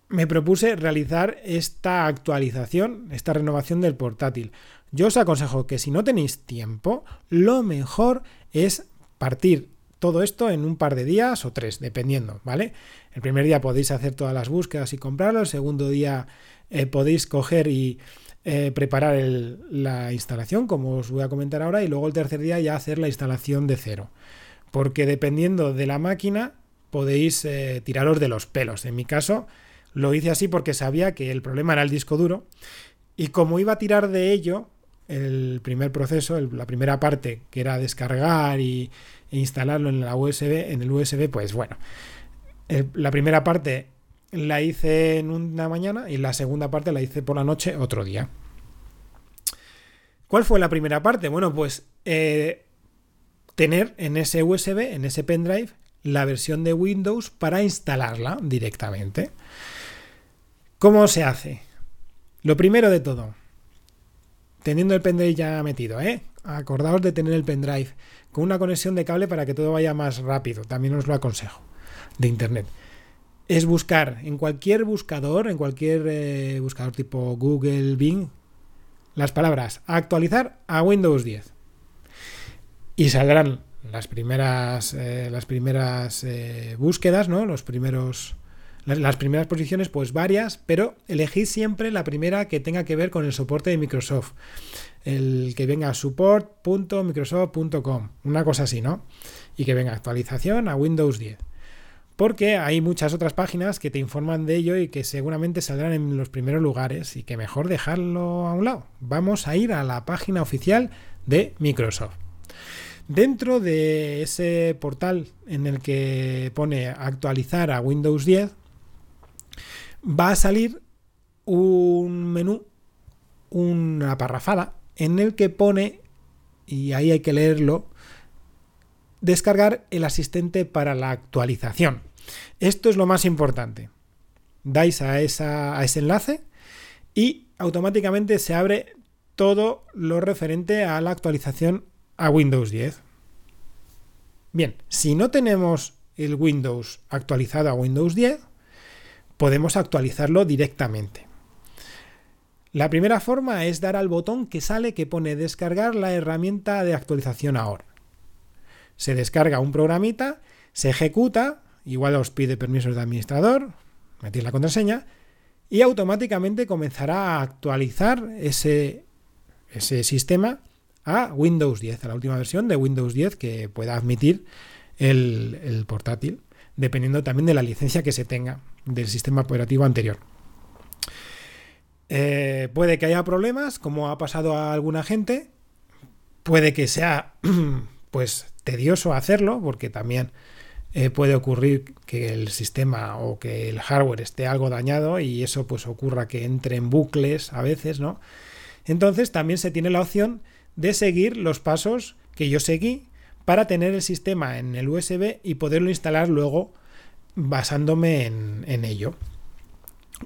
me 0.09 0.27
propuse 0.27 0.77
realizar 0.77 1.37
esta 1.45 2.07
actualización, 2.07 3.09
esta 3.13 3.35
renovación 3.35 3.83
del 3.83 3.97
portátil. 3.97 4.53
Yo 4.93 5.09
os 5.09 5.17
aconsejo 5.19 5.67
que 5.67 5.79
si 5.79 5.91
no 5.91 6.05
tenéis 6.05 6.39
tiempo, 6.39 7.05
lo 7.29 7.63
mejor 7.63 8.23
es 8.53 8.87
partir 9.19 9.69
todo 9.99 10.23
esto 10.23 10.51
en 10.51 10.65
un 10.65 10.77
par 10.77 10.95
de 10.95 11.05
días 11.05 11.45
o 11.45 11.53
tres, 11.53 11.81
dependiendo, 11.81 12.41
¿vale? 12.45 12.73
El 13.13 13.23
primer 13.23 13.45
día 13.45 13.61
podéis 13.61 13.91
hacer 13.91 14.15
todas 14.15 14.35
las 14.35 14.49
búsquedas 14.49 14.93
y 14.93 14.99
comprarlo, 14.99 15.41
el 15.41 15.47
segundo 15.47 15.89
día 15.89 16.27
eh, 16.71 16.87
podéis 16.87 17.27
coger 17.27 17.69
y 17.69 17.99
eh, 18.47 18.73
preparar 18.73 19.17
la 19.71 20.13
instalación, 20.13 20.67
como 20.67 20.99
os 20.99 21.11
voy 21.11 21.23
a 21.23 21.29
comentar 21.29 21.63
ahora, 21.63 21.83
y 21.83 21.89
luego 21.89 22.07
el 22.07 22.13
tercer 22.13 22.41
día 22.41 22.61
ya 22.61 22.77
hacer 22.77 22.99
la 22.99 23.09
instalación 23.09 23.67
de 23.67 23.77
cero. 23.77 24.11
Porque 24.71 25.07
dependiendo 25.07 25.73
de 25.73 25.87
la 25.87 25.99
máquina, 25.99 26.53
podéis 26.91 27.45
eh, 27.47 27.81
tiraros 27.83 28.21
de 28.21 28.29
los 28.29 28.47
pelos. 28.47 28.85
En 28.85 28.97
mi 28.97 29.07
caso, 29.07 29.47
lo 29.95 30.13
hice 30.13 30.31
así 30.31 30.49
porque 30.49 30.75
sabía 30.75 31.15
que 31.15 31.31
el 31.31 31.41
problema 31.41 31.73
era 31.73 31.83
el 31.83 31.89
disco 31.89 32.19
duro, 32.19 32.47
y 33.17 33.29
como 33.29 33.59
iba 33.61 33.73
a 33.73 33.79
tirar 33.79 34.09
de 34.09 34.33
ello, 34.33 34.69
el 35.09 35.61
primer 35.63 35.91
proceso, 35.91 36.39
la 36.41 36.67
primera 36.67 37.01
parte, 37.01 37.41
que 37.51 37.61
era 37.61 37.79
descargar 37.79 38.61
y, 38.61 38.91
e 39.31 39.39
instalarlo 39.39 39.89
en 39.89 40.01
la 40.01 40.17
USB, 40.17 40.71
en 40.71 40.83
el 40.83 40.91
USB, 40.91 41.31
pues 41.31 41.55
bueno, 41.55 41.77
la 42.95 43.11
primera 43.11 43.45
parte 43.45 43.94
la 44.35 44.61
hice 44.63 45.19
en 45.19 45.31
una 45.31 45.69
mañana 45.69 46.11
y 46.11 46.17
la 46.17 46.33
segunda 46.33 46.71
parte 46.71 46.93
la 46.93 47.03
hice 47.03 47.23
por 47.23 47.37
la 47.37 47.45
noche 47.45 47.77
otro 47.77 48.05
día. 48.05 48.29
¿Cuál 50.29 50.45
fue 50.45 50.59
la 50.59 50.69
primera 50.69 51.03
parte? 51.03 51.29
Bueno, 51.29 51.55
pues 51.55 51.85
eh, 52.05 52.65
tener 53.55 53.95
en 53.99 54.17
ese 54.17 54.43
USB, 54.43 54.93
en 54.93 55.05
ese 55.05 55.25
pendrive, 55.25 55.71
la 56.03 56.25
versión 56.25 56.65
de 56.65 56.73
Windows 56.73 57.31
para 57.31 57.63
instalarla 57.63 58.39
directamente. 58.43 59.31
¿Cómo 60.79 61.07
se 61.09 61.25
hace? 61.25 61.63
Lo 62.43 62.57
primero 62.57 62.91
de 62.91 63.01
todo, 63.01 63.35
teniendo 64.63 64.95
el 64.95 65.01
pendrive 65.01 65.35
ya 65.35 65.63
metido, 65.63 66.01
¿eh? 66.01 66.21
Acordaos 66.43 67.01
de 67.01 67.13
tener 67.13 67.33
el 67.33 67.45
pendrive 67.45 67.89
con 68.33 68.45
una 68.45 68.59
conexión 68.59 68.95
de 68.95 69.05
cable 69.05 69.29
para 69.29 69.47
que 69.47 69.55
todo 69.55 69.73
vaya 69.73 69.95
más 69.95 70.19
rápido, 70.19 70.63
también 70.65 70.95
os 70.95 71.07
lo 71.07 71.15
aconsejo, 71.15 71.63
de 72.19 72.29
internet. 72.29 72.67
Es 73.49 73.67
buscar 73.67 74.21
en 74.25 74.39
cualquier 74.39 74.85
buscador, 74.85 75.49
en 75.49 75.59
cualquier 75.59 76.07
eh, 76.07 76.61
buscador 76.61 76.93
tipo 76.93 77.37
Google, 77.37 77.97
Bing, 77.97 78.29
las 79.15 79.33
palabras 79.33 79.83
actualizar 79.87 80.59
a 80.67 80.83
Windows 80.83 81.25
10. 81.25 81.53
Y 82.97 83.11
saldrán 83.11 83.61
las 83.91 84.09
primeras, 84.09 84.95
eh, 84.95 85.29
las 85.31 85.47
primeras 85.47 86.25
eh, 86.25 86.77
búsquedas, 86.79 87.29
¿no? 87.29 87.45
Los 87.45 87.63
primeros 87.63 88.37
las, 88.87 89.17
primeras 89.17 89.47
posiciones, 89.47 89.89
pues 89.89 90.13
varias, 90.13 90.59
pero 90.59 90.95
elegid 91.09 91.47
siempre 91.47 91.91
la 91.91 92.05
primera 92.05 92.49
que 92.49 92.61
tenga 92.61 92.85
que 92.85 92.97
ver 92.97 93.09
con 93.11 93.25
el 93.25 93.33
soporte 93.33 93.71
de 93.71 93.79
Microsoft. 93.79 94.33
El 95.05 95.55
que 95.57 95.65
venga 95.67 95.95
support.microsoft.com, 95.95 98.11
una 98.25 98.45
cosa 98.45 98.65
así, 98.65 98.83
¿no? 98.83 99.05
Y 99.57 99.65
que 99.65 99.75
venga 99.75 99.93
actualización 99.93 100.69
a 100.69 100.77
Windows 100.77 101.19
10. 101.19 101.39
Porque 102.17 102.57
hay 102.57 102.81
muchas 102.81 103.13
otras 103.13 103.33
páginas 103.33 103.81
que 103.81 103.91
te 103.91 103.99
informan 103.99 104.47
de 104.47 104.57
ello 104.57 104.77
y 104.77 104.89
que 104.89 105.03
seguramente 105.03 105.61
saldrán 105.61 105.93
en 105.93 106.17
los 106.17 106.29
primeros 106.29 106.63
lugares 106.63 107.17
y 107.17 107.25
que 107.25 107.37
mejor 107.37 107.69
dejarlo 107.69 108.47
a 108.47 108.55
un 108.55 108.65
lado. 108.65 108.87
Vamos 109.01 109.49
a 109.49 109.57
ir 109.57 109.73
a 109.73 109.83
la 109.83 110.05
página 110.05 110.41
oficial 110.41 110.91
de 111.27 111.55
Microsoft. 111.59 112.15
Dentro 113.09 113.61
de 113.61 114.23
ese 114.23 114.77
portal 114.81 115.29
en 115.47 115.67
el 115.67 115.81
que 115.81 116.51
pone 116.55 116.89
actualizar 116.89 117.71
a 117.71 117.81
Windows 117.81 118.25
10, 118.25 118.53
va 120.09 120.31
a 120.31 120.37
salir 120.37 120.81
un 121.45 122.25
menú, 122.33 122.65
una 123.51 124.17
parrafada, 124.17 124.75
en 124.97 125.19
el 125.19 125.35
que 125.35 125.51
pone, 125.51 126.01
y 126.67 126.93
ahí 126.93 127.11
hay 127.11 127.21
que 127.21 127.33
leerlo, 127.33 127.91
descargar 129.25 129.87
el 129.91 130.05
asistente 130.05 130.67
para 130.67 130.95
la 130.95 131.11
actualización. 131.11 132.03
Esto 132.61 132.91
es 132.91 132.97
lo 132.97 133.07
más 133.07 133.25
importante. 133.25 133.89
Dais 134.65 135.01
a, 135.01 135.23
esa, 135.23 135.79
a 135.79 135.85
ese 135.85 136.01
enlace 136.01 136.43
y 137.15 137.49
automáticamente 137.57 138.39
se 138.39 138.55
abre 138.55 138.93
todo 139.35 139.87
lo 139.95 140.21
referente 140.21 140.85
a 140.85 141.01
la 141.01 141.11
actualización 141.11 141.87
a 142.19 142.29
Windows 142.29 142.71
10. 142.71 143.01
Bien, 144.53 144.77
si 144.89 145.15
no 145.15 145.31
tenemos 145.31 145.95
el 146.17 146.35
Windows 146.35 147.01
actualizado 147.09 147.71
a 147.71 147.75
Windows 147.75 148.15
10, 148.15 148.41
podemos 149.39 149.79
actualizarlo 149.79 150.45
directamente. 150.45 151.27
La 152.73 152.91
primera 152.91 153.21
forma 153.21 153.65
es 153.65 153.81
dar 153.81 153.97
al 153.97 154.09
botón 154.09 154.47
que 154.47 154.61
sale 154.61 154.93
que 154.93 155.07
pone 155.07 155.35
descargar 155.35 155.95
la 155.95 156.13
herramienta 156.13 156.85
de 156.85 156.93
actualización 156.93 157.57
ahora. 157.57 157.87
Se 158.97 159.15
descarga 159.15 159.61
un 159.61 159.73
programita, 159.73 160.41
se 160.73 160.91
ejecuta, 160.91 161.63
igual 161.85 162.17
os 162.17 162.31
pide 162.31 162.57
permisos 162.57 162.95
de 162.95 163.03
administrador, 163.03 163.71
metéis 164.23 164.45
la 164.45 164.53
contraseña 164.53 165.07
y 165.69 165.83
automáticamente 165.83 166.67
comenzará 166.67 167.37
a 167.37 167.43
actualizar 167.43 168.29
ese, 168.39 169.05
ese 169.71 170.05
sistema 170.05 170.61
a 171.05 171.33
Windows 171.35 171.81
10, 171.81 172.05
a 172.05 172.09
la 172.09 172.15
última 172.15 172.37
versión 172.37 172.69
de 172.69 172.77
Windows 172.77 173.15
10 173.15 173.37
que 173.37 173.69
pueda 173.69 173.97
admitir 173.97 174.45
el, 174.99 175.61
el 175.63 175.85
portátil, 175.87 176.41
dependiendo 176.77 177.23
también 177.23 177.47
de 177.47 177.55
la 177.55 177.63
licencia 177.63 178.03
que 178.03 178.13
se 178.13 178.25
tenga 178.25 178.61
del 178.85 179.09
sistema 179.09 179.43
operativo 179.43 179.85
anterior. 179.85 180.19
Eh, 182.09 182.69
puede 182.73 182.99
que 182.99 183.07
haya 183.07 183.25
problemas, 183.25 183.79
como 183.79 184.09
ha 184.09 184.19
pasado 184.19 184.57
a 184.57 184.73
alguna 184.73 185.03
gente. 185.03 185.51
Puede 186.43 186.73
que 186.73 186.87
sea 186.87 187.35
pues 188.11 188.47
tedioso 188.65 189.13
hacerlo, 189.15 189.61
porque 189.63 189.91
también 189.91 190.31
eh, 190.95 191.11
puede 191.11 191.35
ocurrir 191.35 191.95
que 192.07 192.33
el 192.33 192.49
sistema 192.49 193.19
o 193.19 193.39
que 193.39 193.69
el 193.69 193.81
hardware 193.81 194.21
esté 194.21 194.47
algo 194.47 194.71
dañado 194.71 195.21
y 195.21 195.43
eso 195.43 195.67
pues 195.67 195.87
ocurra 195.87 196.29
que 196.29 196.45
entre 196.45 196.77
en 196.77 196.91
bucles 196.91 197.53
a 197.53 197.63
veces, 197.63 198.01
¿no? 198.01 198.21
Entonces 198.87 199.33
también 199.33 199.59
se 199.59 199.71
tiene 199.71 199.91
la 199.91 200.01
opción 200.01 200.41
de 200.77 200.95
seguir 200.95 201.37
los 201.37 201.61
pasos 201.61 202.17
que 202.35 202.49
yo 202.49 202.61
seguí 202.61 203.09
para 203.45 203.67
tener 203.67 203.95
el 203.95 204.03
sistema 204.03 204.59
en 204.59 204.75
el 204.75 204.89
USB 204.89 205.39
y 205.43 205.55
poderlo 205.57 205.91
instalar 205.91 206.29
luego 206.29 206.73
basándome 207.35 208.27
en, 208.27 208.85
ello. 208.85 209.15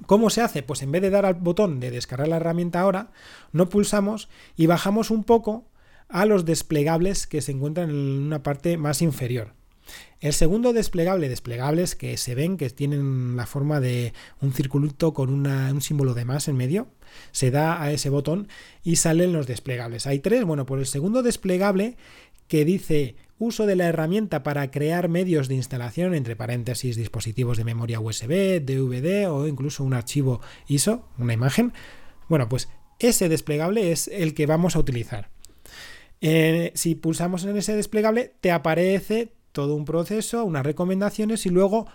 ¿Cómo 0.05 0.29
se 0.29 0.41
hace? 0.41 0.63
Pues 0.63 0.81
en 0.81 0.91
vez 0.91 1.01
de 1.01 1.09
dar 1.09 1.25
al 1.25 1.33
botón 1.33 1.79
de 1.79 1.91
descargar 1.91 2.27
la 2.27 2.37
herramienta 2.37 2.81
ahora, 2.81 3.09
no 3.51 3.69
pulsamos 3.69 4.29
y 4.55 4.67
bajamos 4.67 5.11
un 5.11 5.23
poco 5.23 5.65
a 6.09 6.25
los 6.25 6.45
desplegables 6.45 7.27
que 7.27 7.41
se 7.41 7.51
encuentran 7.51 7.89
en 7.89 7.95
una 7.95 8.43
parte 8.43 8.77
más 8.77 9.01
inferior. 9.01 9.53
El 10.19 10.33
segundo 10.33 10.73
desplegable, 10.73 11.29
desplegables 11.29 11.95
que 11.95 12.17
se 12.17 12.35
ven 12.35 12.57
que 12.57 12.69
tienen 12.69 13.37
la 13.37 13.45
forma 13.45 13.79
de 13.79 14.13
un 14.41 14.51
circulito 14.53 15.13
con 15.13 15.47
un 15.47 15.81
símbolo 15.81 16.13
de 16.13 16.25
más 16.25 16.47
en 16.47 16.57
medio, 16.57 16.87
se 17.31 17.51
da 17.51 17.81
a 17.81 17.91
ese 17.91 18.09
botón 18.09 18.49
y 18.83 18.97
salen 18.97 19.31
los 19.33 19.47
desplegables. 19.47 20.07
Hay 20.07 20.19
tres, 20.19 20.43
bueno, 20.43 20.65
por 20.65 20.79
el 20.79 20.85
segundo 20.85 21.23
desplegable 21.23 21.95
que 22.47 22.65
dice 22.65 23.15
uso 23.37 23.65
de 23.65 23.77
la 23.77 23.85
herramienta 23.85 24.43
para 24.43 24.69
crear 24.69 25.07
medios 25.07 25.47
de 25.47 25.55
instalación, 25.55 26.13
entre 26.13 26.35
paréntesis, 26.35 26.97
dispositivos 26.97 27.57
de 27.57 27.63
memoria 27.63 28.01
USB, 28.01 28.59
DVD 28.61 29.29
o 29.29 29.47
incluso 29.47 29.85
un 29.85 29.93
archivo 29.93 30.41
ISO, 30.67 31.07
una 31.17 31.33
imagen. 31.33 31.71
Bueno, 32.27 32.49
pues 32.49 32.67
ese 32.99 33.29
desplegable 33.29 33.93
es 33.93 34.09
el 34.09 34.33
que 34.33 34.45
vamos 34.45 34.75
a 34.75 34.79
utilizar. 34.79 35.29
Si 36.21 36.95
pulsamos 36.95 37.45
en 37.45 37.55
ese 37.57 37.75
desplegable, 37.75 38.33
te 38.41 38.51
aparece 38.51 39.31
todo 39.51 39.75
un 39.75 39.85
proceso, 39.85 40.43
unas 40.43 40.65
recomendaciones 40.65 41.45
y 41.45 41.49
luego 41.49 41.87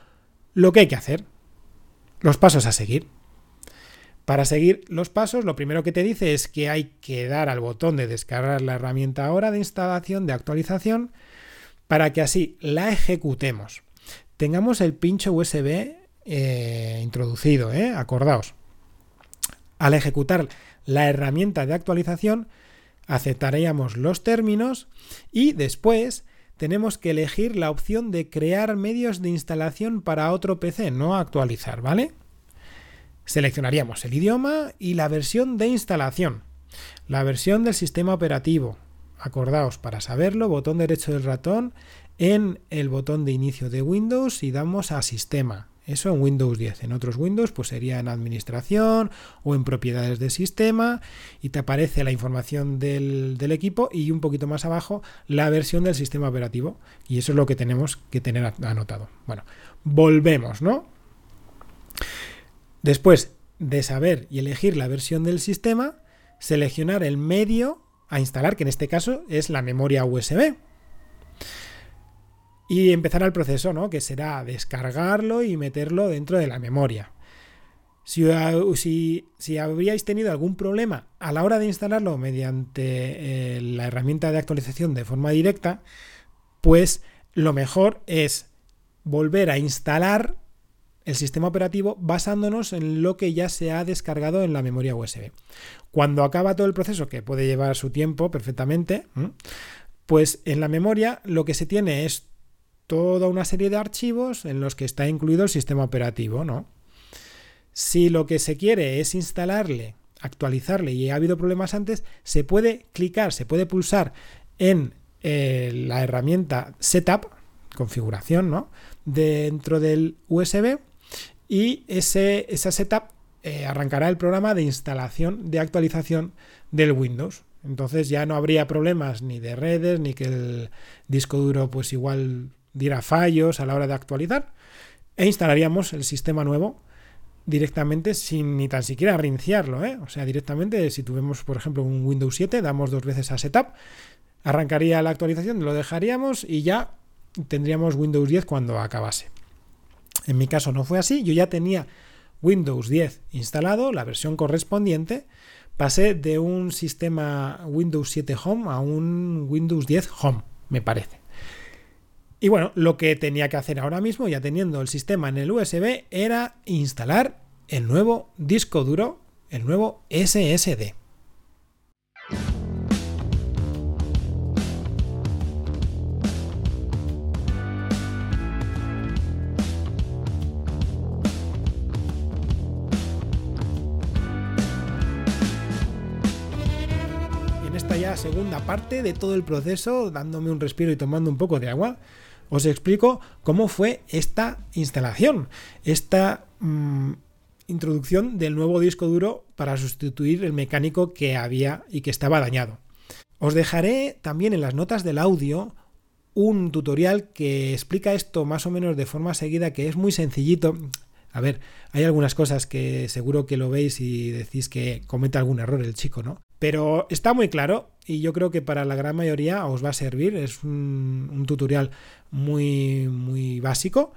lo 0.55 0.73
que 0.73 0.81
hay 0.81 0.87
que 0.87 0.97
hacer, 0.97 1.25
los 2.21 2.39
pasos 2.39 2.67
a 2.67 2.73
seguir. 2.73 3.09
Para 4.25 4.47
seguir 4.47 4.85
los 4.89 5.11
pasos, 5.11 5.45
lo 5.45 5.55
primero 5.55 5.83
que 5.83 5.93
te 5.93 6.03
dice 6.03 6.33
es 6.33 6.49
que 6.49 6.71
hay 6.71 6.93
que 7.03 7.29
dar 7.29 7.51
al 7.51 7.61
botón 7.61 7.97
de 7.97 8.07
descargar 8.07 8.63
la 8.63 8.75
herramienta 8.75 9.27
ahora 9.27 9.51
de 9.51 9.59
instalación, 9.59 10.27
de 10.27 10.33
actualización, 10.33 11.13
para 11.89 12.13
que 12.13 12.23
así 12.23 12.57
la 12.61 12.91
ejecutemos. 12.91 13.83
Tengamos 14.39 14.81
el 14.81 14.95
pincho 14.95 15.33
USB 15.35 15.97
eh, 16.25 17.01
introducido, 17.03 17.73
¿eh? 17.73 17.91
acordaos. 17.91 18.55
Al 19.79 19.93
ejecutar 19.93 20.49
la 20.87 21.09
herramienta 21.11 21.67
de 21.67 21.75
actualización, 21.75 22.49
aceptaríamos 23.07 23.97
los 23.97 24.23
términos 24.23 24.89
y 25.33 25.53
después 25.53 26.25
tenemos 26.57 26.99
que 26.99 27.11
elegir 27.11 27.57
la 27.57 27.71
opción 27.71 28.11
de 28.11 28.31
crear 28.31 28.77
medios 28.77 29.21
de 29.21 29.31
instalación 29.31 30.03
para 30.03 30.33
otro 30.33 30.61
PC, 30.61 30.91
no 30.91 31.17
actualizar, 31.17 31.83
¿vale? 31.83 32.13
Seleccionaríamos 33.25 34.05
el 34.05 34.15
idioma 34.15 34.73
y 34.79 34.95
la 34.95 35.09
versión 35.09 35.57
de 35.57 35.67
instalación, 35.67 36.43
la 37.09 37.23
versión 37.23 37.65
del 37.65 37.75
sistema 37.75 38.15
operativo. 38.15 38.77
Acordaos, 39.19 39.79
para 39.79 40.01
saberlo, 40.01 40.49
botón 40.49 40.79
derecho 40.79 41.13
del 41.13 41.23
ratón 41.23 41.75
en 42.19 42.61
el 42.71 42.89
botón 42.89 43.25
de 43.25 43.33
inicio 43.33 43.71
de 43.71 43.83
Windows 43.83 44.43
y 44.43 44.51
damos 44.51 44.93
a 44.93 45.03
sistema. 45.03 45.69
Eso 45.87 46.13
en 46.13 46.21
Windows 46.21 46.59
10. 46.59 46.85
En 46.85 46.93
otros 46.93 47.17
Windows 47.17 47.53
pues 47.53 47.69
sería 47.69 47.99
en 47.99 48.09
administración 48.09 49.11
o 49.43 49.55
en 49.55 49.65
propiedades 49.65 50.19
del 50.19 50.31
sistema 50.31 51.03
y 51.43 51.51
te 51.51 51.59
aparece 51.59 52.05
la 52.05 52.11
información 52.11 52.79
del, 52.79 53.37
del, 53.37 53.53
equipo 53.53 53.91
y 53.93 54.11
un 54.11 54.21
poquito 54.21 54.47
más 54.47 54.65
abajo 54.65 55.03
la 55.27 55.51
versión 55.51 55.85
del 55.85 55.95
sistema 55.95 56.29
operativo. 56.29 56.79
Y 57.07 57.19
eso 57.19 57.33
es 57.33 57.37
lo 57.37 57.47
que 57.47 57.57
tenemos 57.57 57.99
que 58.11 58.21
tener 58.21 58.53
anotado. 58.63 59.09
Bueno, 59.27 59.45
volvemos, 59.85 60.63
¿no? 60.63 60.87
Después 62.83 63.33
de 63.59 63.83
saber 63.83 64.27
y 64.31 64.39
elegir 64.39 64.77
la 64.77 64.89
versión 64.89 65.23
del 65.23 65.41
sistema, 65.41 65.97
seleccionar 66.39 67.03
el 67.03 67.17
medio 67.17 67.83
a 68.09 68.21
instalar, 68.21 68.57
que 68.57 68.65
en 68.65 68.69
este 68.69 68.89
caso 68.89 69.25
es 69.29 69.51
la 69.51 69.63
memoria 69.63 70.05
USB 70.05 70.57
y 72.69 72.93
empezar 72.93 73.23
el 73.23 73.33
proceso, 73.33 73.73
¿no? 73.73 73.91
Que 73.91 74.01
será 74.01 74.45
descargarlo 74.45 75.43
y 75.43 75.57
meterlo 75.57 76.09
dentro 76.09 76.39
de 76.39 76.47
la 76.47 76.59
memoria. 76.59 77.13
Si, 78.05 78.25
si, 78.75 79.29
si, 79.39 79.59
habríais 79.59 80.05
tenido 80.05 80.31
algún 80.31 80.57
problema 80.57 81.07
a 81.19 81.33
la 81.33 81.43
hora 81.43 81.59
de 81.59 81.67
instalarlo 81.67 82.19
mediante 82.19 83.57
eh, 83.57 83.61
la 83.63 83.87
herramienta 83.87 84.31
de 84.31 84.39
actualización 84.39 84.93
de 84.93 85.07
forma 85.07 85.31
directa, 85.31 85.83
pues 86.61 87.03
lo 87.33 87.55
mejor 87.55 88.03
es 88.07 88.51
volver 89.05 89.51
a 89.51 89.59
instalar 89.59 90.37
el 91.05 91.15
sistema 91.15 91.49
operativo 91.49 91.97
basándonos 92.01 92.73
en 92.73 93.03
lo 93.03 93.17
que 93.17 93.35
ya 93.35 93.49
se 93.49 93.73
ha 93.73 93.85
descargado 93.85 94.43
en 94.43 94.53
la 94.53 94.63
memoria 94.63 94.95
USB. 94.95 95.31
Cuando 95.91 96.25
acaba 96.25 96.57
todo 96.57 96.67
el 96.67 96.75
proceso, 96.75 97.09
que 97.09 97.23
puede 97.23 97.47
llevar 97.47 97.77
su 97.77 97.91
tiempo 97.91 98.31
perfectamente, 98.31 99.07
pues 100.07 100.41
en 100.45 100.61
la 100.61 100.69
memoria 100.69 101.21
lo 101.25 101.45
que 101.45 101.55
se 101.55 101.67
tiene 101.67 102.05
es 102.07 102.27
toda 102.87 103.29
una 103.29 103.45
serie 103.45 103.71
de 103.71 103.77
archivos 103.77 104.45
en 104.45 104.61
los 104.61 104.75
que 104.75 104.85
está 104.85 105.09
incluido 105.09 105.45
el 105.45 105.49
sistema 105.49 105.85
operativo, 105.85 106.45
¿no? 106.45 106.67
Si 107.73 108.09
lo 108.09 108.27
que 108.27 108.39
se 108.39 108.57
quiere 108.57 109.01
es 109.01 109.15
instalarle, 109.15 109.95
actualizarle 110.21 110.93
y 110.93 111.11
ha 111.11 111.17
habido 111.17 111.37
problemas 111.37 111.75
antes, 111.75 112.05
se 112.23 112.45
puede 112.45 112.87
clicar, 112.93 113.33
se 113.33 113.47
puede 113.47 113.67
pulsar 113.67 114.13
en 114.59 114.95
eh, 115.23 115.73
la 115.75 116.03
herramienta 116.03 116.75
Setup, 116.79 117.27
configuración, 117.75 118.51
¿no? 118.51 118.71
Dentro 119.05 119.81
del 119.81 120.17
USB 120.29 120.79
y 121.49 121.85
ese, 121.89 122.47
esa 122.49 122.71
setup 122.71 123.05
eh, 123.43 123.67
arrancará 123.67 124.09
el 124.09 124.17
programa 124.17 124.55
de 124.55 124.63
instalación, 124.63 125.51
de 125.51 125.59
actualización 125.59 126.33
del 126.71 126.93
Windows. 126.93 127.43
Entonces 127.65 128.09
ya 128.09 128.27
no 128.27 128.35
habría 128.35 128.67
problemas 128.67 129.23
ni 129.23 129.41
de 129.41 129.57
redes, 129.57 130.01
ni 130.01 130.15
que 130.15 130.25
el 130.25 130.71
disco 131.09 131.39
duro 131.39 131.71
pues 131.71 131.93
igual 131.93 132.51
diera 132.75 133.03
fallos 133.03 133.61
a 133.61 133.67
la 133.67 133.75
hora 133.75 133.87
de 133.87 133.95
actualizar 133.95 134.53
e 135.17 135.27
instalaríamos 135.27 135.93
el 135.93 136.05
sistema 136.05 136.45
nuevo 136.45 136.83
directamente 137.47 138.15
sin 138.15 138.57
ni 138.57 138.69
tan 138.69 138.83
siquiera 138.83 139.17
reiniciarlo. 139.17 139.85
¿eh? 139.85 139.99
O 140.03 140.09
sea, 140.09 140.25
directamente 140.25 140.91
si 140.91 141.03
tuvimos, 141.03 141.45
por 141.45 141.57
ejemplo, 141.57 141.83
un 141.83 142.05
Windows 142.05 142.37
7, 142.37 142.63
damos 142.63 142.91
dos 142.91 143.05
veces 143.05 143.31
a 143.33 143.39
Setup, 143.39 143.69
arrancaría 144.43 145.03
la 145.03 145.11
actualización, 145.11 145.65
lo 145.65 145.75
dejaríamos 145.75 146.45
y 146.45 146.63
ya 146.63 146.95
tendríamos 147.49 147.95
Windows 147.95 148.29
10 148.29 148.45
cuando 148.45 148.79
acabase. 148.79 149.31
En 150.27 150.39
mi 150.39 150.49
caso 150.49 150.73
no 150.73 150.85
fue 150.85 150.99
así, 150.99 151.23
yo 151.23 151.33
ya 151.33 151.49
tenía 151.49 151.87
Windows 152.41 152.89
10 152.89 153.23
instalado, 153.33 153.93
la 153.93 154.05
versión 154.05 154.37
correspondiente, 154.37 155.27
pasé 155.77 156.15
de 156.15 156.39
un 156.39 156.73
sistema 156.73 157.61
Windows 157.67 158.11
7 158.11 158.37
Home 158.45 158.71
a 158.71 158.79
un 158.79 159.47
Windows 159.49 159.87
10 159.87 160.11
Home, 160.23 160.43
me 160.69 160.81
parece. 160.81 161.24
Y 162.45 162.51
bueno, 162.51 162.73
lo 162.75 162.99
que 162.99 163.17
tenía 163.17 163.49
que 163.49 163.57
hacer 163.57 163.81
ahora 163.81 164.03
mismo, 164.03 164.29
ya 164.29 164.39
teniendo 164.39 164.83
el 164.83 164.89
sistema 164.89 165.31
en 165.31 165.39
el 165.39 165.51
USB, 165.51 166.05
era 166.11 166.57
instalar 166.67 167.41
el 167.69 167.89
nuevo 167.89 168.29
disco 168.37 168.85
duro, 168.85 169.19
el 169.49 169.65
nuevo 169.65 170.03
SSD. 170.11 170.93
segunda 188.17 188.61
parte 188.61 189.03
de 189.03 189.13
todo 189.13 189.35
el 189.35 189.43
proceso, 189.43 190.11
dándome 190.11 190.51
un 190.51 190.61
respiro 190.61 190.93
y 190.93 190.97
tomando 190.97 191.31
un 191.31 191.37
poco 191.37 191.61
de 191.61 191.69
agua, 191.69 191.99
os 192.49 192.67
explico 192.67 193.21
cómo 193.43 193.69
fue 193.69 194.03
esta 194.09 194.67
instalación, 194.73 195.49
esta 195.85 196.47
mm, 196.61 197.13
introducción 197.67 198.39
del 198.39 198.55
nuevo 198.55 198.81
disco 198.81 199.07
duro 199.07 199.47
para 199.57 199.77
sustituir 199.77 200.45
el 200.45 200.53
mecánico 200.53 201.15
que 201.15 201.37
había 201.37 201.85
y 201.91 202.01
que 202.01 202.11
estaba 202.11 202.41
dañado. 202.41 202.79
Os 203.39 203.55
dejaré 203.55 204.19
también 204.23 204.53
en 204.53 204.61
las 204.61 204.75
notas 204.75 205.05
del 205.05 205.19
audio 205.19 205.75
un 206.35 206.73
tutorial 206.73 207.29
que 207.29 207.73
explica 207.73 208.13
esto 208.13 208.45
más 208.45 208.67
o 208.67 208.71
menos 208.71 208.97
de 208.97 209.07
forma 209.07 209.35
seguida, 209.35 209.73
que 209.73 209.89
es 209.89 209.97
muy 209.97 210.13
sencillito. 210.13 210.77
A 211.31 211.41
ver, 211.41 211.61
hay 211.93 212.05
algunas 212.05 212.35
cosas 212.35 212.67
que 212.67 213.09
seguro 213.09 213.47
que 213.47 213.57
lo 213.57 213.71
veis 213.71 214.01
y 214.01 214.31
decís 214.31 214.69
que 214.69 215.03
comete 215.07 215.39
algún 215.39 215.61
error 215.61 215.83
el 215.83 215.95
chico, 215.95 216.23
¿no? 216.23 216.41
Pero 216.59 217.07
está 217.11 217.35
muy 217.35 217.49
claro 217.49 217.91
y 218.07 218.21
yo 218.21 218.33
creo 218.33 218.51
que 218.51 218.63
para 218.63 218.85
la 218.85 218.95
gran 218.95 219.17
mayoría 219.17 219.67
os 219.67 219.85
va 219.85 219.91
a 219.91 219.95
servir. 219.95 220.37
Es 220.37 220.63
un, 220.63 221.45
tutorial 221.47 221.91
muy, 222.31 223.09
muy 223.09 223.61
básico 223.61 224.13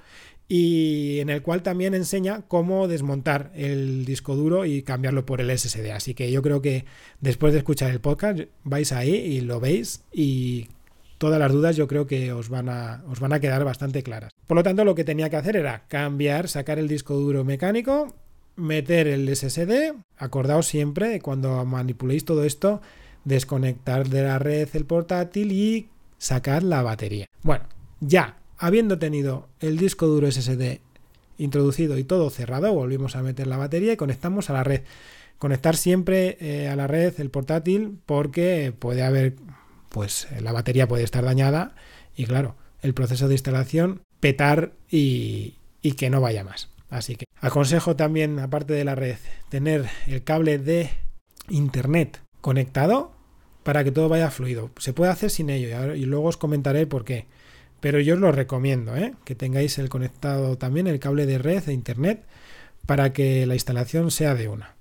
y 0.49 1.19
en 1.19 1.29
el 1.29 1.41
cual 1.41 1.61
también 1.61 1.93
enseña 1.93 2.43
cómo 2.47 2.87
desmontar 2.87 3.51
el 3.55 4.05
disco 4.05 4.35
duro 4.35 4.65
y 4.65 4.81
cambiarlo 4.81 5.25
por 5.25 5.41
el 5.41 5.57
SSD. 5.57 5.91
Así 5.91 6.13
que 6.13 6.31
yo 6.31 6.41
creo 6.41 6.61
que 6.61 6.85
después 7.19 7.53
de 7.53 7.59
escuchar 7.59 7.91
el 7.91 7.99
podcast 7.99 8.39
vais 8.63 8.91
ahí 8.91 9.13
y 9.13 9.41
lo 9.41 9.59
veis 9.59 10.03
y 10.13 10.67
todas 11.17 11.39
las 11.39 11.51
dudas 11.51 11.75
yo 11.75 11.87
creo 11.87 12.07
que 12.07 12.31
os 12.31 12.49
van 12.49 12.69
a, 12.69 13.03
os 13.09 13.19
van 13.19 13.33
a 13.33 13.39
quedar 13.39 13.63
bastante 13.65 14.03
claras. 14.03 14.31
Por 14.45 14.55
lo 14.55 14.63
tanto, 14.63 14.85
lo 14.85 14.95
que 14.95 15.03
tenía 15.03 15.29
que 15.29 15.35
hacer 15.35 15.57
era 15.57 15.83
cambiar, 15.87 16.47
sacar 16.47 16.79
el 16.79 16.87
disco 16.87 17.15
duro 17.15 17.43
mecánico, 17.43 18.13
meter 18.55 19.07
el 19.07 19.33
SSD, 19.35 19.93
acordaos 20.17 20.67
siempre 20.67 21.19
cuando 21.19 21.63
manipuléis 21.65 22.23
todo 22.23 22.43
esto, 22.43 22.81
desconectar 23.27 24.07
de 24.07 24.23
la 24.23 24.39
red 24.39 24.69
el 24.73 24.85
portátil 24.85 25.51
y 25.51 25.89
sacar 26.17 26.63
la 26.63 26.81
batería. 26.81 27.27
Bueno, 27.43 27.65
ya 27.99 28.37
habiendo 28.57 28.97
tenido 28.99 29.49
el 29.59 29.77
disco 29.77 30.07
duro 30.07 30.31
SSD 30.31 30.79
introducido 31.37 31.97
y 31.97 32.03
todo 32.03 32.29
cerrado, 32.29 32.73
volvimos 32.73 33.15
a 33.15 33.21
meter 33.21 33.47
la 33.47 33.57
batería 33.57 33.93
y 33.93 33.97
conectamos 33.97 34.49
a 34.49 34.53
la 34.53 34.63
red. 34.63 34.81
Conectar 35.37 35.75
siempre 35.75 36.37
eh, 36.39 36.69
a 36.69 36.75
la 36.75 36.87
red 36.87 37.13
el 37.19 37.29
portátil 37.29 37.99
porque 38.05 38.73
puede 38.77 39.03
haber, 39.03 39.35
pues 39.89 40.27
la 40.41 40.53
batería 40.53 40.87
puede 40.87 41.03
estar 41.03 41.23
dañada 41.23 41.75
y 42.15 42.25
claro, 42.25 42.55
el 42.81 42.93
proceso 42.93 43.27
de 43.27 43.35
instalación 43.35 44.01
petar 44.19 44.71
y, 44.89 45.55
y 45.81 45.91
que 45.91 46.09
no 46.09 46.21
vaya 46.21 46.43
más. 46.43 46.69
Así 46.89 47.17
que 47.17 47.25
aconsejo 47.41 47.97
también, 47.97 48.39
aparte 48.39 48.73
de 48.73 48.85
la 48.85 48.95
red, 48.95 49.17
tener 49.49 49.87
el 50.07 50.23
cable 50.23 50.57
de 50.57 50.89
internet 51.49 52.21
conectado 52.41 53.16
para 53.67 53.83
que 53.83 53.91
todo 53.91 54.07
vaya 54.07 54.31
fluido. 54.31 54.71
Se 54.77 54.93
puede 54.93 55.11
hacer 55.11 55.29
sin 55.29 55.49
ello 55.49 55.93
y 55.93 56.05
luego 56.05 56.29
os 56.29 56.37
comentaré 56.37 56.87
por 56.87 57.03
qué. 57.03 57.25
Pero 57.81 57.99
yo 57.99 58.13
os 58.13 58.19
lo 58.21 58.31
recomiendo, 58.31 58.95
¿eh? 58.95 59.13
que 59.25 59.35
tengáis 59.35 59.77
el 59.77 59.89
conectado 59.89 60.57
también, 60.57 60.87
el 60.87 61.01
cable 61.01 61.25
de 61.25 61.37
red 61.37 61.61
de 61.61 61.73
internet, 61.73 62.23
para 62.85 63.11
que 63.11 63.45
la 63.45 63.55
instalación 63.55 64.09
sea 64.09 64.35
de 64.35 64.47
una. 64.47 64.77